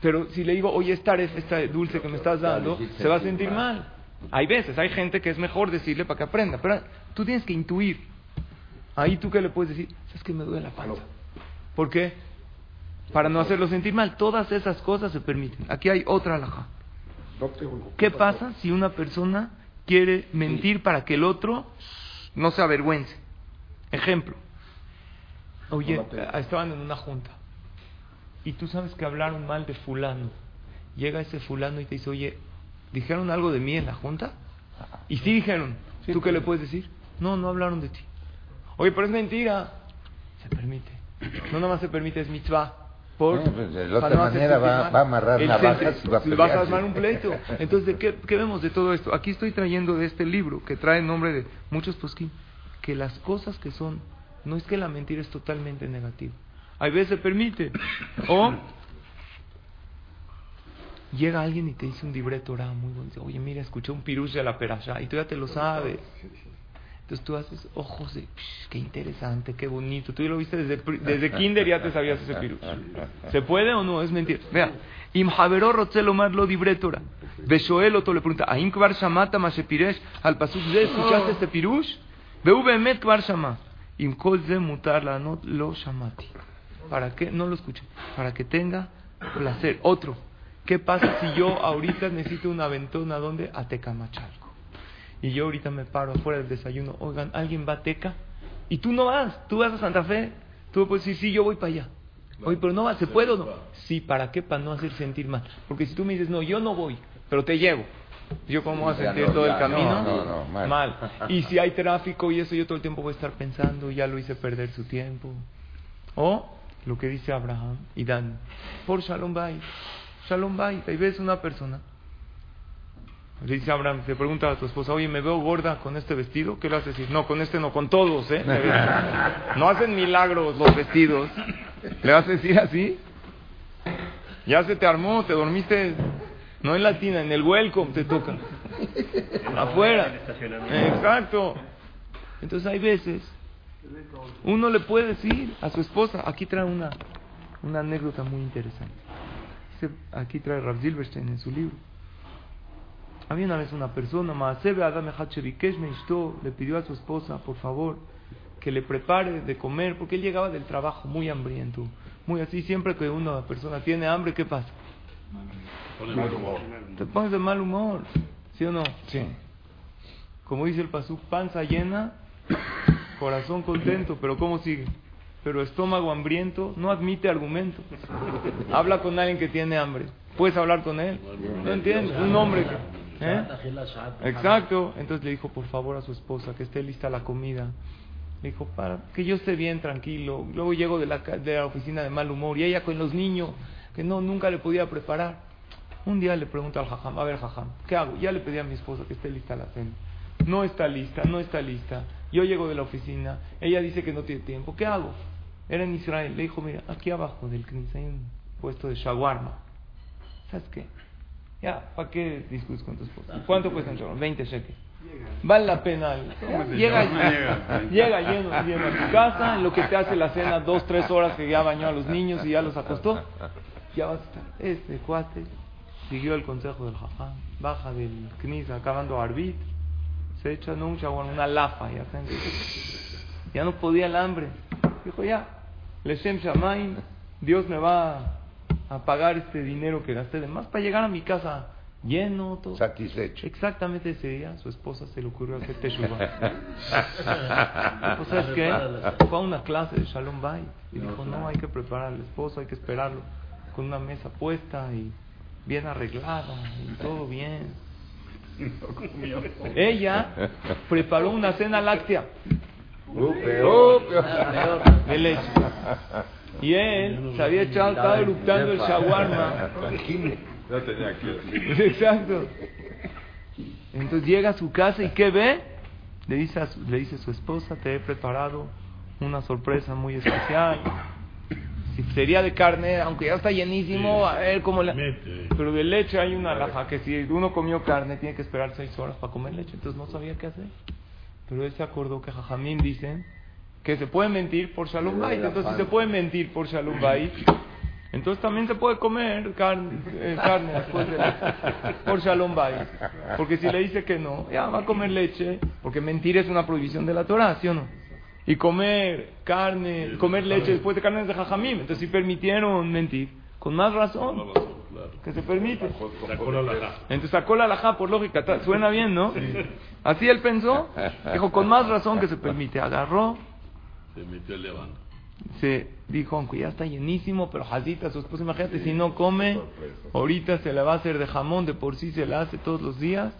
Pero 0.00 0.30
si 0.30 0.44
le 0.44 0.54
digo, 0.54 0.72
oye, 0.72 0.92
es 0.92 1.02
taref, 1.02 1.36
esta 1.36 1.60
dulce 1.66 2.00
que 2.00 2.08
me 2.08 2.16
estás 2.16 2.40
dando, 2.40 2.78
se 2.98 3.08
va 3.08 3.16
a 3.16 3.20
sentir 3.20 3.50
mal. 3.50 3.92
Hay 4.30 4.46
veces, 4.46 4.78
hay 4.78 4.88
gente 4.90 5.20
que 5.20 5.30
es 5.30 5.38
mejor 5.38 5.70
decirle 5.70 6.04
para 6.04 6.18
que 6.18 6.24
aprenda. 6.24 6.58
Pero 6.60 6.80
tú 7.14 7.24
tienes 7.24 7.44
que 7.44 7.52
intuir. 7.52 8.00
Ahí 8.94 9.16
tú 9.16 9.30
que 9.30 9.40
le 9.40 9.48
puedes 9.48 9.76
decir, 9.76 9.94
es 10.14 10.22
que 10.22 10.32
me 10.32 10.44
duele 10.44 10.62
la 10.62 10.70
panza. 10.70 11.02
¿Por 11.74 11.90
qué? 11.90 12.12
Para 13.12 13.28
no 13.28 13.40
hacerlo 13.40 13.66
sentir 13.68 13.94
mal. 13.94 14.16
Todas 14.16 14.52
esas 14.52 14.80
cosas 14.82 15.12
se 15.12 15.20
permiten. 15.20 15.66
Aquí 15.68 15.88
hay 15.88 16.04
otra 16.06 16.36
alhaja. 16.36 16.66
¿Qué 17.96 18.10
pasa 18.10 18.52
si 18.60 18.70
una 18.70 18.90
persona 18.90 19.50
quiere 19.86 20.28
mentir 20.32 20.82
para 20.82 21.04
que 21.04 21.14
el 21.14 21.24
otro 21.24 21.66
no 22.34 22.50
se 22.50 22.62
avergüence. 22.62 23.14
Ejemplo. 23.90 24.36
Oye, 25.70 26.00
estaban 26.34 26.72
en 26.72 26.80
una 26.80 26.96
junta 26.96 27.30
y 28.44 28.52
tú 28.52 28.66
sabes 28.66 28.94
que 28.94 29.04
hablaron 29.04 29.46
mal 29.46 29.66
de 29.66 29.74
fulano. 29.74 30.30
Llega 30.96 31.20
ese 31.20 31.40
fulano 31.40 31.80
y 31.80 31.84
te 31.86 31.94
dice, 31.94 32.10
oye, 32.10 32.38
¿dijeron 32.92 33.30
algo 33.30 33.52
de 33.52 33.60
mí 33.60 33.76
en 33.76 33.86
la 33.86 33.94
junta? 33.94 34.32
Y 35.08 35.18
sí 35.18 35.32
dijeron. 35.32 35.76
¿Tú 36.12 36.20
qué 36.20 36.32
le 36.32 36.40
puedes 36.40 36.62
decir? 36.62 36.88
No, 37.20 37.36
no 37.36 37.48
hablaron 37.48 37.80
de 37.80 37.88
ti. 37.88 38.00
Oye, 38.76 38.92
pero 38.92 39.06
es 39.06 39.12
mentira. 39.12 39.72
Se 40.42 40.48
permite. 40.48 40.90
No 41.52 41.60
nada 41.60 41.74
más 41.74 41.80
se 41.80 41.88
permite, 41.88 42.20
es 42.20 42.28
mitzvah. 42.28 42.74
Por, 43.18 43.42
pues, 43.52 43.72
de 43.72 43.94
otra 43.94 44.16
manera 44.16 44.58
va, 44.58 44.88
a 44.88 45.00
amarrar 45.00 45.40
navajas 45.40 46.04
y 46.04 46.08
va 46.08 46.18
a 46.18 46.20
pelear. 46.22 46.38
Vas 46.38 46.50
a 46.50 46.60
armar 46.62 46.82
un 46.82 46.92
pleito. 46.92 47.32
Entonces, 47.58 47.96
¿qué, 47.96 48.16
¿qué, 48.26 48.36
vemos 48.36 48.62
de 48.62 48.70
todo 48.70 48.92
esto? 48.94 49.14
Aquí 49.14 49.30
estoy 49.30 49.52
trayendo 49.52 49.94
de 49.96 50.06
este 50.06 50.24
libro 50.26 50.64
que 50.64 50.76
trae 50.76 50.98
el 50.98 51.06
nombre 51.06 51.32
de 51.32 51.46
muchos 51.70 51.94
posquín, 51.96 52.32
que 52.80 52.96
las 52.96 53.16
cosas 53.20 53.58
que 53.58 53.70
son, 53.70 54.00
no 54.44 54.56
es 54.56 54.64
que 54.64 54.76
la 54.76 54.88
mentira 54.88 55.20
es 55.20 55.28
totalmente 55.28 55.86
negativa. 55.86 56.32
Hay 56.80 56.90
veces 56.90 57.10
se 57.10 57.16
permite. 57.18 57.70
O 58.26 58.54
llega 61.12 61.42
alguien 61.42 61.68
y 61.68 61.72
te 61.72 61.86
dice 61.86 62.06
un 62.06 62.12
libreto 62.12 62.56
muy 62.56 62.92
bonito. 62.92 63.22
Oye, 63.22 63.38
mira, 63.38 63.60
escuché 63.60 63.92
un 63.92 64.02
pirush 64.02 64.32
de 64.32 64.42
la 64.42 64.58
perasha 64.58 65.00
y 65.00 65.06
tú 65.06 65.16
ya 65.16 65.26
te 65.26 65.36
lo 65.36 65.46
sabes. 65.48 65.98
Entonces 67.02 67.24
tú 67.24 67.36
haces 67.36 67.68
ojos 67.74 68.14
de, 68.14 68.26
qué 68.70 68.78
interesante, 68.78 69.54
qué 69.54 69.66
bonito. 69.66 70.14
Tú 70.14 70.22
ya 70.22 70.30
lo 70.30 70.38
viste 70.38 70.56
desde, 70.56 70.82
desde 70.98 71.30
kinder 71.36 71.66
ya 71.66 71.82
te 71.82 71.90
sabías 71.90 72.20
ese 72.22 72.34
pirush. 72.34 72.60
¿Se 73.30 73.42
puede 73.42 73.74
o 73.74 73.82
no? 73.82 74.02
Es 74.02 74.10
mentira. 74.10 74.40
Vea. 74.52 74.72
Imhaveró 75.12 75.72
Rotzelomar 75.72 76.34
lo 76.34 76.46
dibretora. 76.46 77.02
Beshoel 77.46 77.96
otro 77.96 78.14
le 78.14 78.20
pregunta, 78.20 78.46
¿Aim 78.48 78.70
kvar 78.70 78.94
shamata 78.94 79.38
mashepiresh 79.38 80.00
al 80.22 80.38
pasuk 80.38 80.62
de 80.62 80.84
escuchaste 80.84 81.32
este 81.32 81.48
pirush? 81.48 81.96
Veu 82.44 82.62
bemet 82.62 83.00
kvar 83.00 83.20
shama. 83.20 83.58
Im 83.98 84.14
kol 84.14 84.40
ze 84.46 84.58
mutar 84.58 85.04
la 85.04 85.18
not 85.18 85.44
lo 85.44 85.74
shamati. 85.74 86.26
para 86.92 87.14
que, 87.14 87.30
no 87.30 87.46
lo 87.46 87.54
escuche, 87.54 87.82
para 88.16 88.34
que 88.34 88.44
tenga 88.44 88.88
placer. 89.34 89.78
Otro, 89.82 90.14
¿qué 90.64 90.78
pasa 90.78 91.18
si 91.20 91.32
yo 91.34 91.58
ahorita 91.62 92.08
necesito 92.08 92.50
una 92.50 92.68
ventona 92.68 93.18
donde? 93.18 93.50
A 93.54 93.68
Tecamachalco. 93.68 94.48
Y 95.22 95.30
yo 95.30 95.44
ahorita 95.44 95.70
me 95.70 95.84
paro 95.84 96.12
afuera 96.12 96.38
del 96.38 96.48
desayuno, 96.48 96.96
oigan, 96.98 97.30
¿alguien 97.32 97.66
va 97.66 97.74
a 97.74 97.82
Teca? 97.82 98.14
Y 98.68 98.78
tú 98.78 98.92
no 98.92 99.06
vas, 99.06 99.46
tú 99.48 99.58
vas 99.58 99.72
a 99.72 99.78
Santa 99.78 100.02
Fe. 100.04 100.32
Tú 100.72 100.88
puedes 100.88 101.04
decir, 101.04 101.20
sí, 101.20 101.32
yo 101.32 101.44
voy 101.44 101.56
para 101.56 101.66
allá. 101.68 101.88
Oye, 102.44 102.56
pero 102.56 102.72
no 102.72 102.84
va, 102.84 102.94
¿se 102.94 103.06
puede 103.06 103.30
o 103.30 103.36
no? 103.36 103.46
Sí, 103.84 104.00
¿para 104.00 104.32
qué? 104.32 104.42
Para 104.42 104.62
no 104.62 104.72
hacer 104.72 104.90
sentir 104.92 105.28
mal. 105.28 105.42
Porque 105.68 105.86
si 105.86 105.94
tú 105.94 106.04
me 106.04 106.14
dices, 106.14 106.28
no, 106.28 106.42
yo 106.42 106.58
no 106.58 106.74
voy, 106.74 106.96
pero 107.28 107.44
te 107.44 107.58
llevo. 107.58 107.84
¿Yo 108.48 108.64
cómo 108.64 108.84
voy 108.84 108.94
a 108.94 108.96
sentir 108.96 109.26
todo 109.26 109.46
el 109.46 109.56
camino? 109.58 110.02
No, 110.02 110.24
no, 110.24 110.44
mal. 110.46 110.68
mal. 110.68 110.96
Y 111.28 111.42
si 111.44 111.58
hay 111.58 111.72
tráfico 111.72 112.32
y 112.32 112.40
eso, 112.40 112.54
yo 112.54 112.66
todo 112.66 112.76
el 112.76 112.82
tiempo 112.82 113.02
voy 113.02 113.12
a 113.12 113.14
estar 113.14 113.32
pensando, 113.32 113.90
ya 113.90 114.06
lo 114.06 114.18
hice 114.18 114.34
perder 114.34 114.70
su 114.70 114.84
tiempo. 114.84 115.32
O 116.14 116.48
lo 116.86 116.98
que 116.98 117.08
dice 117.08 117.32
Abraham 117.32 117.76
y 117.94 118.04
Dan, 118.04 118.38
por 118.86 119.00
Shalom 119.02 119.34
Bay. 119.34 119.60
Shalom 120.32 120.56
Bay. 120.56 120.82
Ahí 120.86 120.96
ves 120.96 121.18
una 121.18 121.42
persona. 121.42 121.78
Le 123.44 123.54
dice 123.54 123.70
Abraham, 123.70 124.00
te 124.06 124.16
pregunta 124.16 124.50
a 124.50 124.56
tu 124.56 124.64
esposa, 124.64 124.94
oye, 124.94 125.06
me 125.06 125.20
veo 125.20 125.38
gorda 125.40 125.78
con 125.80 125.94
este 125.98 126.14
vestido. 126.14 126.58
¿Qué 126.58 126.70
le 126.70 126.76
haces 126.76 126.96
decir? 126.96 127.10
No, 127.10 127.26
con 127.26 127.42
este 127.42 127.60
no, 127.60 127.70
con 127.70 127.90
todos, 127.90 128.30
¿eh? 128.30 128.42
No 129.56 129.68
hacen 129.68 129.94
milagros 129.94 130.56
los 130.56 130.74
vestidos. 130.74 131.28
¿Le 132.02 132.12
vas 132.12 132.26
a 132.26 132.30
decir 132.30 132.58
así? 132.58 132.98
Ya 134.46 134.64
se 134.64 134.74
te 134.74 134.86
armó, 134.86 135.22
te 135.26 135.34
dormiste, 135.34 135.94
no 136.62 136.74
en 136.74 136.82
la 136.82 136.98
tina, 136.98 137.20
en 137.20 137.30
el 137.30 137.42
welcome 137.42 137.92
te 137.92 138.04
toca. 138.04 138.34
Afuera. 139.54 140.14
Exacto. 140.70 141.56
Entonces 142.40 142.66
hay 142.66 142.78
veces, 142.78 143.22
uno 144.44 144.70
le 144.70 144.80
puede 144.80 145.08
decir 145.08 145.54
a 145.60 145.68
su 145.68 145.82
esposa, 145.82 146.22
aquí 146.24 146.46
trae 146.46 146.64
una, 146.64 146.88
una 147.62 147.80
anécdota 147.80 148.22
muy 148.22 148.40
interesante. 148.40 148.94
Aquí 150.12 150.40
trae 150.40 150.60
Rav 150.60 150.80
Silverstein 150.80 151.28
en 151.28 151.38
su 151.38 151.50
libro. 151.50 151.76
Había 153.28 153.46
una 153.46 153.56
vez 153.56 153.72
una 153.72 153.94
persona, 153.94 154.34
le 156.42 156.50
pidió 156.50 156.76
a 156.76 156.82
su 156.82 156.92
esposa, 156.92 157.38
por 157.38 157.56
favor, 157.56 157.98
que 158.60 158.70
le 158.70 158.82
prepare 158.82 159.40
de 159.40 159.56
comer, 159.56 159.96
porque 159.96 160.16
él 160.16 160.22
llegaba 160.22 160.50
del 160.50 160.64
trabajo 160.64 161.08
muy 161.08 161.28
hambriento, 161.28 161.86
muy 162.26 162.40
así. 162.40 162.62
Siempre 162.62 162.94
que 162.94 163.08
una 163.08 163.40
persona 163.42 163.80
tiene 163.80 164.06
hambre, 164.06 164.34
¿qué 164.34 164.44
pasa? 164.44 164.68
Te 166.98 167.06
pones 167.06 167.32
de 167.32 167.38
mal 167.38 167.60
humor, 167.60 168.02
¿sí 168.58 168.64
o 168.64 168.72
no? 168.72 168.82
Sí. 169.06 169.20
Como 170.44 170.66
dice 170.66 170.82
el 170.82 170.88
pasú, 170.88 171.18
panza 171.30 171.62
llena, 171.62 172.12
corazón 173.18 173.62
contento, 173.62 174.18
pero 174.20 174.36
¿cómo 174.36 174.58
sigue? 174.58 174.84
Pero 175.44 175.62
estómago 175.62 176.10
hambriento 176.10 176.72
no 176.76 176.90
admite 176.90 177.28
argumentos. 177.28 177.84
Habla 178.72 179.00
con 179.00 179.18
alguien 179.18 179.38
que 179.38 179.48
tiene 179.48 179.76
hambre. 179.76 180.06
¿Puedes 180.36 180.56
hablar 180.56 180.82
con 180.82 181.00
él? 181.00 181.18
No 181.64 181.72
entiendes. 181.72 182.16
Un 182.18 182.34
hombre. 182.36 182.64
¿eh? 183.20 183.44
Exacto. 184.24 184.94
Entonces 184.96 185.24
le 185.24 185.30
dijo, 185.32 185.48
por 185.48 185.64
favor, 185.66 185.96
a 185.96 186.02
su 186.02 186.12
esposa 186.12 186.54
que 186.54 186.62
esté 186.62 186.82
lista 186.82 187.10
la 187.10 187.20
comida. 187.24 187.70
Le 188.42 188.50
dijo, 188.50 188.66
para 188.76 188.98
que 189.14 189.24
yo 189.24 189.36
esté 189.36 189.56
bien, 189.56 189.80
tranquilo. 189.80 190.46
Luego 190.54 190.72
llego 190.72 190.98
de 190.98 191.06
la, 191.06 191.18
de 191.18 191.54
la 191.56 191.66
oficina 191.66 192.02
de 192.02 192.10
mal 192.10 192.30
humor 192.30 192.58
y 192.58 192.64
ella 192.64 192.82
con 192.82 192.98
los 192.98 193.14
niños, 193.14 193.50
que 193.94 194.02
no, 194.02 194.20
nunca 194.20 194.50
le 194.50 194.58
podía 194.58 194.88
preparar. 194.88 195.52
Un 196.04 196.18
día 196.18 196.34
le 196.34 196.46
pregunta 196.46 196.80
al 196.80 196.86
jajam, 196.86 197.16
a 197.18 197.24
ver 197.24 197.36
jajam, 197.36 197.68
¿qué 197.86 197.94
hago? 197.94 198.16
Ya 198.16 198.32
le 198.32 198.40
pedí 198.40 198.58
a 198.58 198.64
mi 198.64 198.74
esposa 198.74 199.04
que 199.06 199.14
esté 199.14 199.30
lista 199.30 199.54
la 199.54 199.66
cena. 199.66 199.90
No 200.44 200.64
está 200.64 200.88
lista, 200.88 201.22
no 201.22 201.38
está 201.38 201.62
lista. 201.62 202.04
Yo 202.32 202.42
llego 202.42 202.66
de 202.66 202.74
la 202.74 202.82
oficina, 202.82 203.38
ella 203.60 203.80
dice 203.80 204.02
que 204.02 204.12
no 204.12 204.22
tiene 204.22 204.42
tiempo. 204.42 204.74
¿Qué 204.74 204.84
hago? 204.84 205.12
Era 205.68 205.84
en 205.84 205.94
Israel. 205.94 206.36
Le 206.36 206.42
dijo, 206.42 206.60
mira, 206.60 206.82
aquí 206.88 207.10
abajo 207.10 207.48
del 207.48 207.64
Knis 207.64 207.94
hay 207.94 208.04
un 208.04 208.26
puesto 208.60 208.88
de 208.88 208.94
shawarma. 208.94 209.58
¿Sabes 210.50 210.68
qué? 210.68 210.86
Ya, 211.60 211.92
¿para 211.94 212.10
qué 212.10 212.44
discutes 212.50 212.82
con 212.82 212.96
tu 212.96 213.04
esposa? 213.04 213.42
¿Cuánto 213.46 213.72
cuesta 213.72 213.90
un 213.90 213.96
shawarma? 213.96 214.20
20 214.20 214.44
shekels. 214.44 214.78
Vale 215.42 215.66
la 215.66 215.82
pena. 215.82 216.16
Llega, 216.70 217.04
llega 217.90 218.20
lleno, 218.20 218.62
lleno 218.62 218.86
a 218.86 219.06
tu 219.06 219.12
casa, 219.12 219.56
en 219.56 219.62
lo 219.62 219.72
que 219.72 219.82
te 219.82 219.96
hace 219.96 220.14
la 220.16 220.30
cena, 220.30 220.60
dos, 220.60 220.86
tres 220.86 221.10
horas 221.10 221.36
que 221.36 221.48
ya 221.48 221.62
bañó 221.62 221.88
a 221.88 221.92
los 221.92 222.06
niños 222.06 222.44
y 222.46 222.50
ya 222.50 222.62
los 222.62 222.76
acostó. 222.76 223.22
Ya 223.96 224.06
vas 224.06 224.20
a 224.20 224.24
estar. 224.24 224.42
Este 224.58 224.96
cuate 224.98 225.44
siguió 226.08 226.34
el 226.34 226.44
consejo 226.44 226.86
del 226.86 226.94
jajá, 226.94 227.32
baja 227.60 227.92
del 227.92 228.28
knis 228.40 228.70
acabando 228.70 229.20
arbit, 229.20 229.56
se 230.42 230.52
echa 230.52 230.72
un 230.72 230.96
shawarma, 230.96 231.32
una 231.32 231.46
lafa, 231.46 231.90
ya, 231.90 232.04
ya 233.52 233.64
no 233.64 233.72
podía 233.72 234.06
el 234.06 234.16
hambre. 234.16 234.48
Dijo, 235.04 235.24
ya, 235.24 235.46
Leshem 236.04 236.38
Shamaim, 236.38 236.96
Dios 237.40 237.68
me 237.68 237.78
va 237.78 238.38
a 238.88 238.98
pagar 239.04 239.36
este 239.36 239.62
dinero 239.62 240.02
que 240.02 240.14
gasté 240.14 240.40
de 240.40 240.46
más 240.46 240.66
para 240.66 240.82
llegar 240.82 241.04
a 241.04 241.08
mi 241.08 241.22
casa 241.22 241.68
lleno, 242.04 242.58
todo. 242.62 242.76
Satisfecho. 242.76 243.46
Exactamente 243.46 244.10
ese 244.10 244.28
día, 244.28 244.56
su 244.58 244.68
esposa 244.68 245.06
se 245.08 245.20
le 245.20 245.28
ocurrió 245.28 245.56
hacer 245.56 245.76
teshuva. 245.76 246.18
pues, 248.16 248.28
¿sabes 248.28 248.46
qué? 248.54 248.72
Fue 249.28 249.38
a 249.38 249.40
una 249.40 249.62
clase 249.62 249.96
de 249.96 250.04
Shalom 250.06 250.40
Bay 250.40 250.64
y 250.92 250.98
dijo, 250.98 251.24
no, 251.24 251.48
hay 251.48 251.56
que 251.56 251.68
preparar 251.68 252.12
al 252.12 252.20
esposo, 252.20 252.60
hay 252.60 252.66
que 252.66 252.74
esperarlo 252.74 253.20
con 253.74 253.86
una 253.86 253.98
mesa 253.98 254.28
puesta 254.28 254.92
y 254.92 255.12
bien 255.66 255.86
arreglada 255.86 256.54
y 256.84 256.92
todo 257.02 257.26
bien. 257.26 257.72
Ella 259.74 260.50
preparó 260.88 261.30
una 261.30 261.52
cena 261.54 261.80
láctea. 261.80 262.26
Uh, 263.14 263.34
peor. 263.42 264.02
De 265.06 265.18
leche. 265.18 265.42
Y 266.60 266.74
él 266.74 267.32
se 267.36 267.42
había 267.42 267.62
echado, 267.62 267.90
estaba 267.90 268.18
eructando 268.18 268.72
el 268.72 268.78
shawarma. 268.78 269.70
No 270.70 270.78
tenía 270.82 271.10
Exacto. 271.86 272.46
Entonces 273.92 274.26
llega 274.26 274.50
a 274.50 274.52
su 274.54 274.70
casa 274.72 275.02
y 275.02 275.10
¿qué 275.10 275.30
ve? 275.30 275.60
Le 276.28 276.36
dice, 276.36 276.60
a 276.60 276.66
su, 276.66 276.80
le 276.88 276.98
dice 276.98 277.16
a 277.16 277.18
su 277.18 277.30
esposa, 277.30 277.76
te 277.76 277.96
he 277.96 278.00
preparado 278.00 278.66
una 279.20 279.42
sorpresa 279.42 279.94
muy 279.94 280.14
especial. 280.14 280.80
Si 281.96 282.02
sería 282.14 282.42
de 282.42 282.54
carne, 282.54 283.00
aunque 283.00 283.26
ya 283.26 283.34
está 283.34 283.50
llenísimo, 283.50 284.26
a 284.26 284.38
ver 284.38 284.62
cómo 284.62 284.82
la... 284.82 284.94
Pero 284.94 285.72
de 285.72 285.84
leche 285.84 286.18
hay 286.18 286.34
una 286.34 286.54
laja 286.54 286.86
que 286.86 287.00
si 287.00 287.14
uno 287.24 287.52
comió 287.52 287.82
carne 287.82 288.16
tiene 288.16 288.34
que 288.34 288.42
esperar 288.42 288.72
seis 288.76 288.98
horas 288.98 289.16
para 289.16 289.32
comer 289.32 289.54
leche, 289.54 289.72
entonces 289.74 289.98
no 289.98 290.06
sabía 290.06 290.34
qué 290.38 290.46
hacer. 290.46 290.64
Pero 291.52 291.66
él 291.66 291.72
se 291.72 291.82
acordó 291.82 292.22
que 292.22 292.32
Jajamín 292.32 292.78
dicen 292.78 293.26
que 293.82 293.98
se 293.98 294.06
puede 294.06 294.30
mentir 294.30 294.74
por 294.74 294.88
Shalom 294.88 295.20
Bait. 295.20 295.44
Entonces, 295.44 295.72
si 295.72 295.76
se 295.76 295.84
puede 295.84 296.06
mentir 296.06 296.50
por 296.50 296.66
Shalom 296.66 296.98
Bait, 296.98 297.30
entonces 298.10 298.40
también 298.40 298.66
se 298.66 298.74
puede 298.74 298.96
comer 298.96 299.52
carne, 299.52 299.98
eh, 300.14 300.34
carne 300.42 300.72
después 300.72 301.06
de 301.10 301.18
por 302.06 302.20
Shalom 302.20 302.54
Bait. 302.54 302.88
Porque 303.36 303.58
si 303.58 303.70
le 303.70 303.80
dice 303.80 304.02
que 304.02 304.18
no, 304.18 304.50
ya 304.50 304.70
va 304.70 304.78
a 304.78 304.84
comer 304.86 305.10
leche, 305.10 305.58
porque 305.82 306.00
mentir 306.00 306.38
es 306.38 306.48
una 306.48 306.66
prohibición 306.66 307.04
de 307.04 307.12
la 307.12 307.24
Torah, 307.24 307.58
¿sí 307.60 307.68
o 307.68 307.74
no? 307.74 307.82
Y 308.46 308.56
comer 308.56 309.34
carne, 309.44 310.16
comer 310.16 310.46
leche 310.46 310.72
después 310.72 310.96
de 310.96 311.02
carne 311.02 311.20
es 311.20 311.28
de 311.28 311.34
Jajamim. 311.34 311.80
Entonces, 311.80 311.98
si 311.98 312.06
permitieron 312.06 312.90
mentir, 312.90 313.28
con 313.58 313.74
más 313.74 313.92
razón 313.92 314.52
que 315.24 315.32
se 315.32 315.42
permite. 315.42 315.86
Entonces 317.08 317.30
sacó 317.30 317.56
la 317.56 317.64
alajá 317.64 317.96
por 317.96 318.10
lógica, 318.10 318.44
suena 318.64 318.88
bien, 318.88 319.14
¿no? 319.14 319.32
Así 320.04 320.28
él 320.28 320.40
pensó, 320.40 320.88
dijo, 321.32 321.52
con 321.52 321.68
más 321.68 321.88
razón 321.88 322.18
que 322.20 322.28
se 322.28 322.36
permite. 322.36 322.80
Agarró 322.80 323.36
se 324.14 324.24
metió 324.24 324.54
el 324.54 324.66
Se 325.60 325.88
dijo, 326.08 326.36
aunque 326.36 326.58
ya 326.58 326.68
está 326.68 326.84
llenísimo, 326.84 327.50
pero 327.50 327.64
Jadita, 327.64 328.10
su 328.10 328.18
esposa, 328.18 328.42
imagínate, 328.42 328.82
si 328.84 328.92
no 328.92 329.14
come, 329.14 329.58
ahorita 330.12 330.58
se 330.58 330.72
le 330.72 330.82
va 330.82 330.92
a 330.92 330.96
hacer 330.96 331.18
de 331.18 331.26
jamón, 331.26 331.66
de 331.66 331.74
por 331.74 331.96
sí 331.96 332.12
se 332.12 332.26
la 332.26 332.42
hace 332.42 332.58
todos 332.58 332.82
los 332.82 333.00
días. 333.00 333.32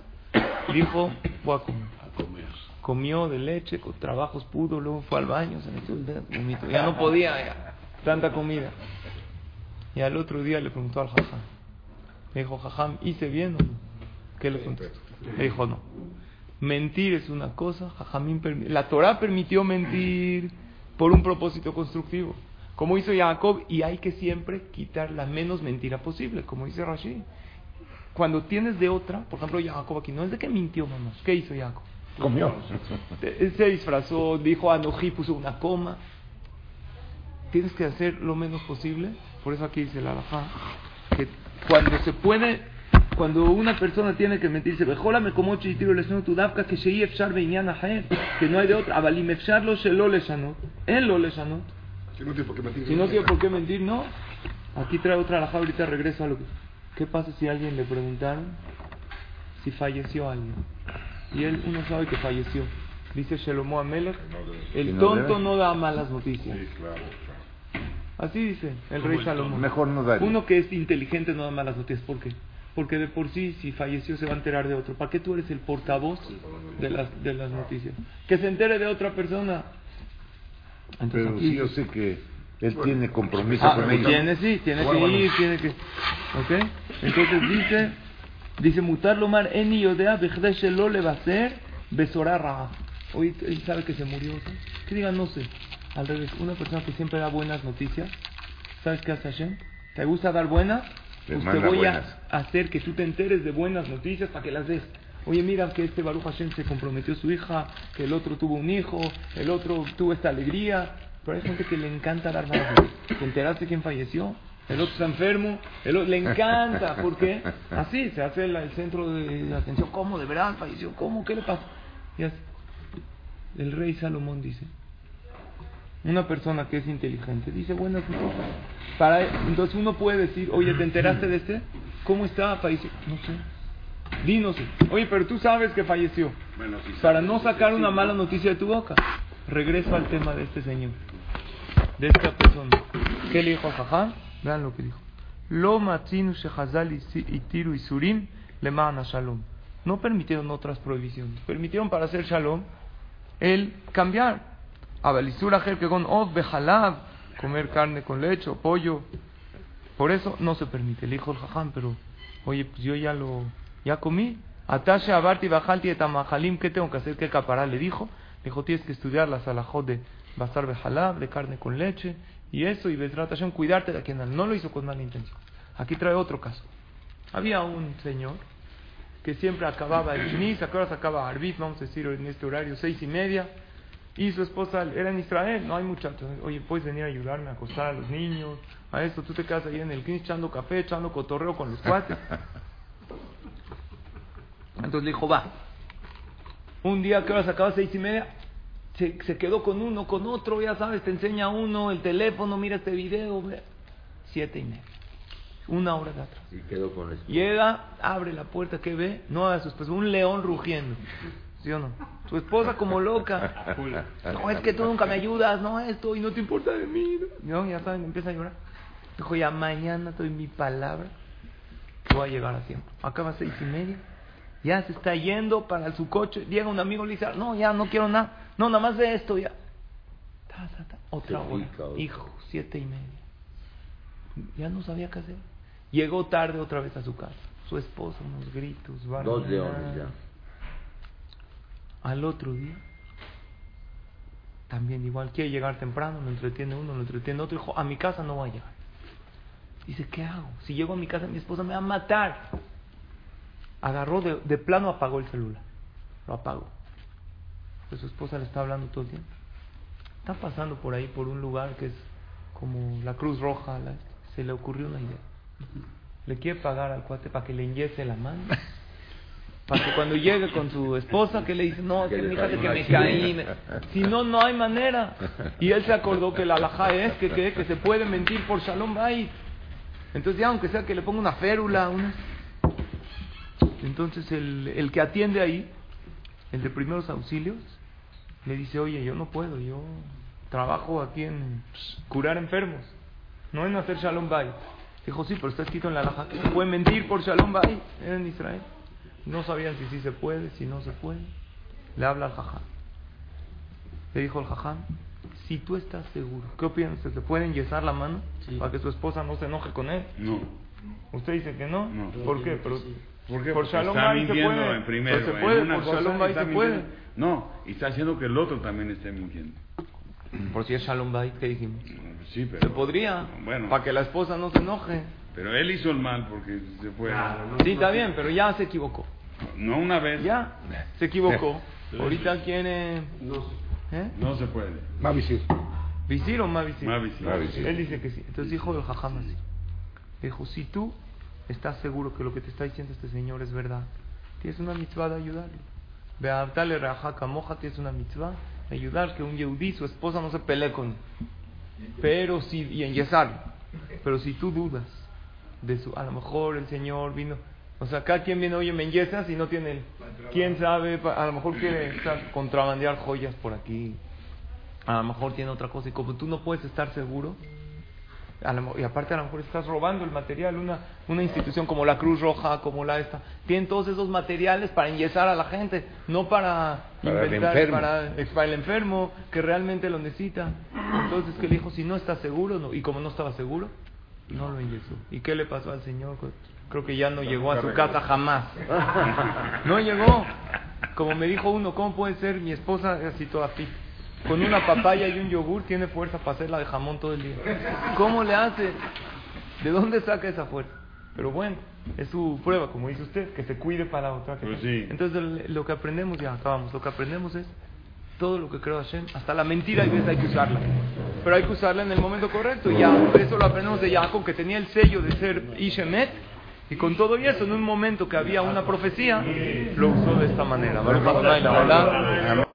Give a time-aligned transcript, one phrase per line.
[0.73, 1.11] Dijo,
[1.45, 1.83] voy a comer.
[2.01, 2.45] A comer.
[2.81, 6.23] Comió de leche, con trabajos pudo, luego fue al baño, se metió el dedo,
[6.71, 8.71] Ya no podía, ya, tanta comida.
[9.95, 11.41] Y al otro día le preguntó al jajam.
[12.35, 13.71] Le dijo, jajam, ¿hice bien o no?
[14.41, 14.99] ¿Qué le contestó?
[15.37, 15.79] Le dijo, no.
[16.61, 20.51] Mentir es una cosa, jajamín la Torah permitió mentir
[20.97, 22.35] por un propósito constructivo,
[22.77, 27.23] como hizo Jacob, y hay que siempre quitar la menos mentira posible, como dice Rashi.
[28.15, 31.13] Cuando tienes de otra, por ejemplo, Jacob aquí, no es de que mintió, mamá.
[31.25, 31.83] ¿Qué hizo Jacob?
[32.19, 32.55] Comió.
[33.57, 35.97] Se disfrazó, dijo Anoji, puso una coma.
[37.51, 39.11] Tienes que hacer lo menos posible.
[39.43, 40.45] Por eso aquí dice la Alajá,
[41.69, 42.73] cuando se puede
[43.17, 45.95] cuando una persona tiene que mentirse, me como y tiro
[46.25, 51.19] tu dafka que que no hay de otra, avalim efshar lo shelo leshanot, en lo
[51.19, 51.63] leshanot,
[52.17, 52.87] Si no tiene por qué mentir.
[52.87, 54.05] Si no tiene por qué mentir, no.
[54.77, 56.45] Aquí trae otra la ahorita regreso a lo que...
[56.97, 58.45] ¿Qué pasa si a alguien le preguntaron
[59.65, 60.55] si falleció alguien?
[61.35, 62.65] Y él, uno sabe que falleció.
[63.15, 64.17] Dice Shelomo Amelech,
[64.75, 66.59] el tonto no da malas noticias.
[68.23, 69.61] Sí, Así dice el rey Salomón.
[69.61, 70.19] Mejor no da.
[70.21, 72.05] Uno que es inteligente no da malas noticias.
[72.07, 72.31] ¿Por qué?
[72.75, 74.95] Porque de por sí, si falleció, se va a enterar de otro.
[74.95, 76.21] ¿Para qué tú eres el portavoz
[76.81, 77.95] de las, de las noticias?
[78.29, 79.65] Que se entere de otra persona.
[81.11, 82.19] Pero sí, yo sé que
[82.61, 84.09] él tiene compromiso ah, con ella.
[84.09, 85.69] Tiene, sí, tiene que ir, tiene que.
[85.69, 86.65] ¿Ok?
[87.03, 87.91] Entonces dice,
[88.61, 90.19] dice, mutar lomar eni yodea
[90.71, 91.55] lo le va a hacer
[91.91, 92.69] besorarra.
[93.15, 94.33] Hoy él sabe que se murió.
[94.89, 95.43] Que diga, no sé.
[95.95, 98.11] Al revés, una persona que siempre da buenas noticias,
[98.83, 99.57] ¿sabes qué hace Hashem?
[99.95, 100.83] ¿Te gusta dar buenas?
[101.27, 104.67] Pues te voy a hacer que tú te enteres de buenas noticias para que las
[104.67, 104.83] des.
[105.27, 108.55] Oye, mira que este Baruch Hashem se comprometió a su hija, que el otro tuvo
[108.55, 109.01] un hijo,
[109.37, 110.97] el otro tuvo esta alegría.
[111.25, 112.75] Pero hay gente que le encanta dar malas
[113.07, 114.35] ¿Te enteraste quién falleció?
[114.69, 117.43] El otro está enfermo, el otro, le encanta, ¿por qué?
[117.71, 120.19] Así, se hace el, centro de, atención, ¿cómo?
[120.19, 120.93] ¿De verdad falleció?
[120.95, 121.25] ¿Cómo?
[121.25, 121.63] ¿Qué le pasa?
[122.17, 122.37] Y así.
[123.59, 124.65] El rey Salomón dice,
[126.05, 128.01] una persona que es inteligente, dice, bueno,
[128.99, 131.63] para, entonces uno puede decir, oye, ¿te enteraste de este?
[132.05, 132.57] ¿Cómo está?
[132.57, 132.91] Falleció.
[133.07, 133.33] No sé.
[134.27, 134.57] Dinos,
[134.91, 136.33] oye, pero tú sabes que falleció.
[137.01, 138.95] para no sacar una mala noticia de tu boca.
[139.49, 140.91] Regreso al tema de este señor
[142.03, 142.83] de esta persona.
[143.31, 144.13] ¿Qué le dijo a Jajá?
[144.43, 144.99] Vean lo que dijo.
[145.49, 148.27] Lo matzinu shehazal itiru isurim
[148.61, 149.41] le shalom.
[149.85, 151.39] No permitieron otras prohibiciones.
[151.47, 152.63] Permitieron para hacer shalom
[153.39, 154.52] el cambiar.
[155.03, 156.07] Que con
[157.41, 159.03] comer carne con leche o pollo.
[159.97, 161.07] Por eso no se permite.
[161.07, 161.97] Le dijo el jajam, pero
[162.45, 163.43] oye, pues yo ya lo
[163.85, 164.39] ya comí.
[164.69, 167.17] Atasha abarti bajalti etamahalim, ¿qué tengo que hacer?
[167.17, 167.67] ¿Qué capará?
[167.67, 168.09] Le dijo.
[168.39, 170.01] Le dijo, tienes que estudiar la salajot de
[170.37, 172.17] basar bejalab, de carne con leche,
[172.51, 175.37] y eso, y Besrat cuidarte de quien no lo hizo con mala intención.
[175.77, 176.63] Aquí trae otro caso.
[177.33, 178.35] Había un señor
[179.23, 181.57] que siempre acababa el Shnis, ¿a qué hora acaba Arbit?
[181.59, 183.49] Vamos a decir en este horario, seis y media.
[184.17, 186.29] Y su esposa era en Israel, no hay muchachos.
[186.45, 188.59] Oye, puedes venir a ayudarme a acostar a los niños,
[188.91, 189.23] a esto.
[189.23, 192.19] Tú te quedas ahí en el Knis echando café, echando cotorreo con los cuates.
[194.77, 195.45] Entonces le dijo, va.
[196.83, 197.73] Un día, ¿a qué hora acaba?
[197.73, 198.27] Seis y media
[198.97, 202.77] se, se, quedó con uno, con otro, ya sabes, te enseña uno el teléfono, mira
[202.77, 203.43] este video,
[204.27, 204.83] siete y media,
[205.69, 206.45] una hora de atrás.
[206.51, 207.17] Y quedó con.
[207.27, 209.23] Llega, abre la puerta, ¿qué ve?
[209.29, 210.97] No a su esposa, un león rugiendo,
[211.63, 211.91] ¿sí o no?
[212.29, 213.75] Su esposa como loca,
[214.25, 217.19] no, es que tú nunca me ayudas, no esto, y no te importa de mí,
[217.43, 218.53] no, ya saben, empieza a llorar.
[219.17, 221.09] Dijo, ya mañana doy mi palabra
[222.05, 222.91] que voy a llegar a tiempo.
[223.03, 223.97] Acaba seis y media,
[224.65, 227.73] ya se está yendo para su coche, llega un amigo y le dice, no, ya
[227.73, 229.53] no quiero nada no, nada más de esto ya.
[231.11, 231.67] Otra hora.
[231.97, 233.21] Hijo, siete y media.
[234.57, 235.37] Ya no sabía qué hacer.
[235.91, 237.35] Llegó tarde otra vez a su casa.
[237.69, 239.03] Su esposa, unos gritos.
[239.25, 240.07] Dos leones ya.
[242.03, 242.75] Al otro día,
[244.69, 247.59] también igual, quiere llegar temprano, lo entretiene uno, lo entretiene otro.
[247.59, 248.73] Dijo, a mi casa no va a llegar.
[249.87, 250.49] Dice, ¿qué hago?
[250.67, 252.51] Si llego a mi casa, mi esposa me va a matar.
[253.81, 255.63] Agarró de, plano, apagó el celular.
[256.27, 256.69] Lo apagó
[257.97, 259.29] su esposa le está hablando todo el tiempo.
[260.21, 261.93] Está pasando por ahí, por un lugar que es
[262.55, 263.79] como la Cruz Roja,
[264.35, 265.17] se le ocurrió una idea.
[266.27, 268.43] Le quiere pagar al cuate para que le inyese la mano.
[269.67, 272.87] Para que cuando llegue con su esposa, que le dice, no, que fíjate que me
[272.87, 273.47] caí.
[273.93, 275.15] Si no, no hay manera.
[275.61, 278.95] Y él se acordó que la alhaja es que, que, se puede mentir por Shalom
[278.95, 279.31] Bay.
[280.15, 282.13] Entonces ya, aunque sea que le ponga una férula, una...
[283.83, 285.71] Entonces el, el que atiende ahí,
[286.51, 287.57] el de primeros auxilios,
[288.45, 289.83] le dice, oye, yo no puedo, yo
[290.51, 291.63] trabajo aquí en
[292.09, 292.81] curar enfermos,
[293.53, 294.51] no en hacer Shalom Bay.
[295.07, 297.81] Dijo, sí, pero está escrito en la laja que se puede mentir por Shalom Bay,
[298.05, 298.61] era en Israel.
[299.27, 301.21] No sabían si sí se puede, si no se puede.
[301.97, 302.63] Le habla al jajam.
[304.15, 304.79] Le dijo al jajam,
[305.47, 306.99] si tú estás seguro, ¿qué opinas?
[307.01, 308.21] ¿Se puede enyesar la mano
[308.59, 310.05] para que su esposa no se enoje con él?
[310.19, 310.41] No.
[311.13, 311.89] ¿Usted dice que no?
[312.25, 312.59] ¿Por qué?
[312.63, 312.81] Pero,
[313.29, 314.77] porque por Shalom se puede.
[314.77, 316.83] En primero, se puede, por Shalom Bay se puede.
[317.17, 319.55] No, y está haciendo que el otro también esté mintiendo.
[320.53, 321.83] Por si es Shalom Bay, ¿qué dijimos?
[322.31, 322.67] Sí, pero.
[322.67, 323.27] Se podría.
[323.45, 323.69] Bueno.
[323.69, 325.03] Para que la esposa no se enoje.
[325.35, 327.13] Pero él hizo el mal porque se fue.
[327.65, 329.07] sí, está bien, pero ya se equivocó.
[329.57, 330.23] No una vez.
[330.23, 330.59] Ya,
[330.99, 331.61] se equivocó.
[331.99, 333.03] Ahorita quiere.
[333.21, 333.45] No,
[333.93, 334.11] ¿Eh?
[334.19, 334.73] no se puede.
[335.01, 335.43] Mavisir.
[336.09, 336.89] ¿Visir o Mavisir?
[336.89, 337.67] Mavisir.
[337.67, 338.23] Él dice que sí.
[338.27, 339.37] Entonces dijo el jajam así.
[340.21, 340.93] Dijo, si tú
[341.49, 343.83] estás seguro que lo que te está diciendo este señor es verdad,
[344.41, 345.59] tienes una mitzvah de ayudarle.
[346.21, 348.33] Beabdale Raja Moja tienes una mitzvah
[348.73, 350.95] ayudar que un yehudí, su esposa, no se pelee con
[352.01, 353.39] Pero si, y enyesarlo.
[354.03, 354.85] Pero si tú dudas
[355.63, 357.37] de su, a lo mejor el Señor vino,
[357.79, 359.81] o sea, cada quien viene, oye, me enyesas y no tiene,
[360.33, 361.95] quién sabe, a lo mejor quiere
[362.33, 363.97] contrabandear joyas por aquí,
[364.87, 367.35] a lo mejor tiene otra cosa, y como tú no puedes estar seguro,
[368.77, 372.21] y aparte a lo mejor estás robando el material, una, una institución como la Cruz
[372.21, 376.87] Roja, como la esta, tienen todos esos materiales para enyesar a la gente, no para,
[377.03, 380.51] inventar, el para, el enfermo que realmente lo necesita.
[381.05, 383.69] Entonces que le dijo, si no está seguro, no, y como no estaba seguro,
[384.29, 384.95] no lo enyesó.
[385.11, 386.17] ¿Y qué le pasó al Señor?
[386.69, 388.45] Creo que ya no llegó a su casa jamás.
[389.65, 390.25] No llegó.
[390.95, 393.69] Como me dijo uno, ¿cómo puede ser mi esposa así toda fit?
[394.27, 397.37] con una papaya y un yogur tiene fuerza para hacerla de jamón todo el día.
[397.97, 398.71] ¿Cómo le hace?
[399.63, 400.71] ¿De dónde saca esa fuerza?
[401.17, 401.57] Pero bueno,
[401.97, 404.37] es su prueba, como dice usted, que se cuide para la otra.
[404.37, 407.47] Pues Entonces lo que aprendemos, ya acabamos, lo que aprendemos es
[408.19, 410.61] todo lo que creo Hashem, hasta la mentira a veces hay que usarla.
[411.25, 412.71] Pero hay que usarla en el momento correcto.
[412.71, 416.11] Y ya, eso lo aprendemos de Jacob, que tenía el sello de ser Ishemet,
[416.71, 419.23] y con todo eso, en un momento que había una profecía,
[419.77, 420.83] lo usó de esta manera.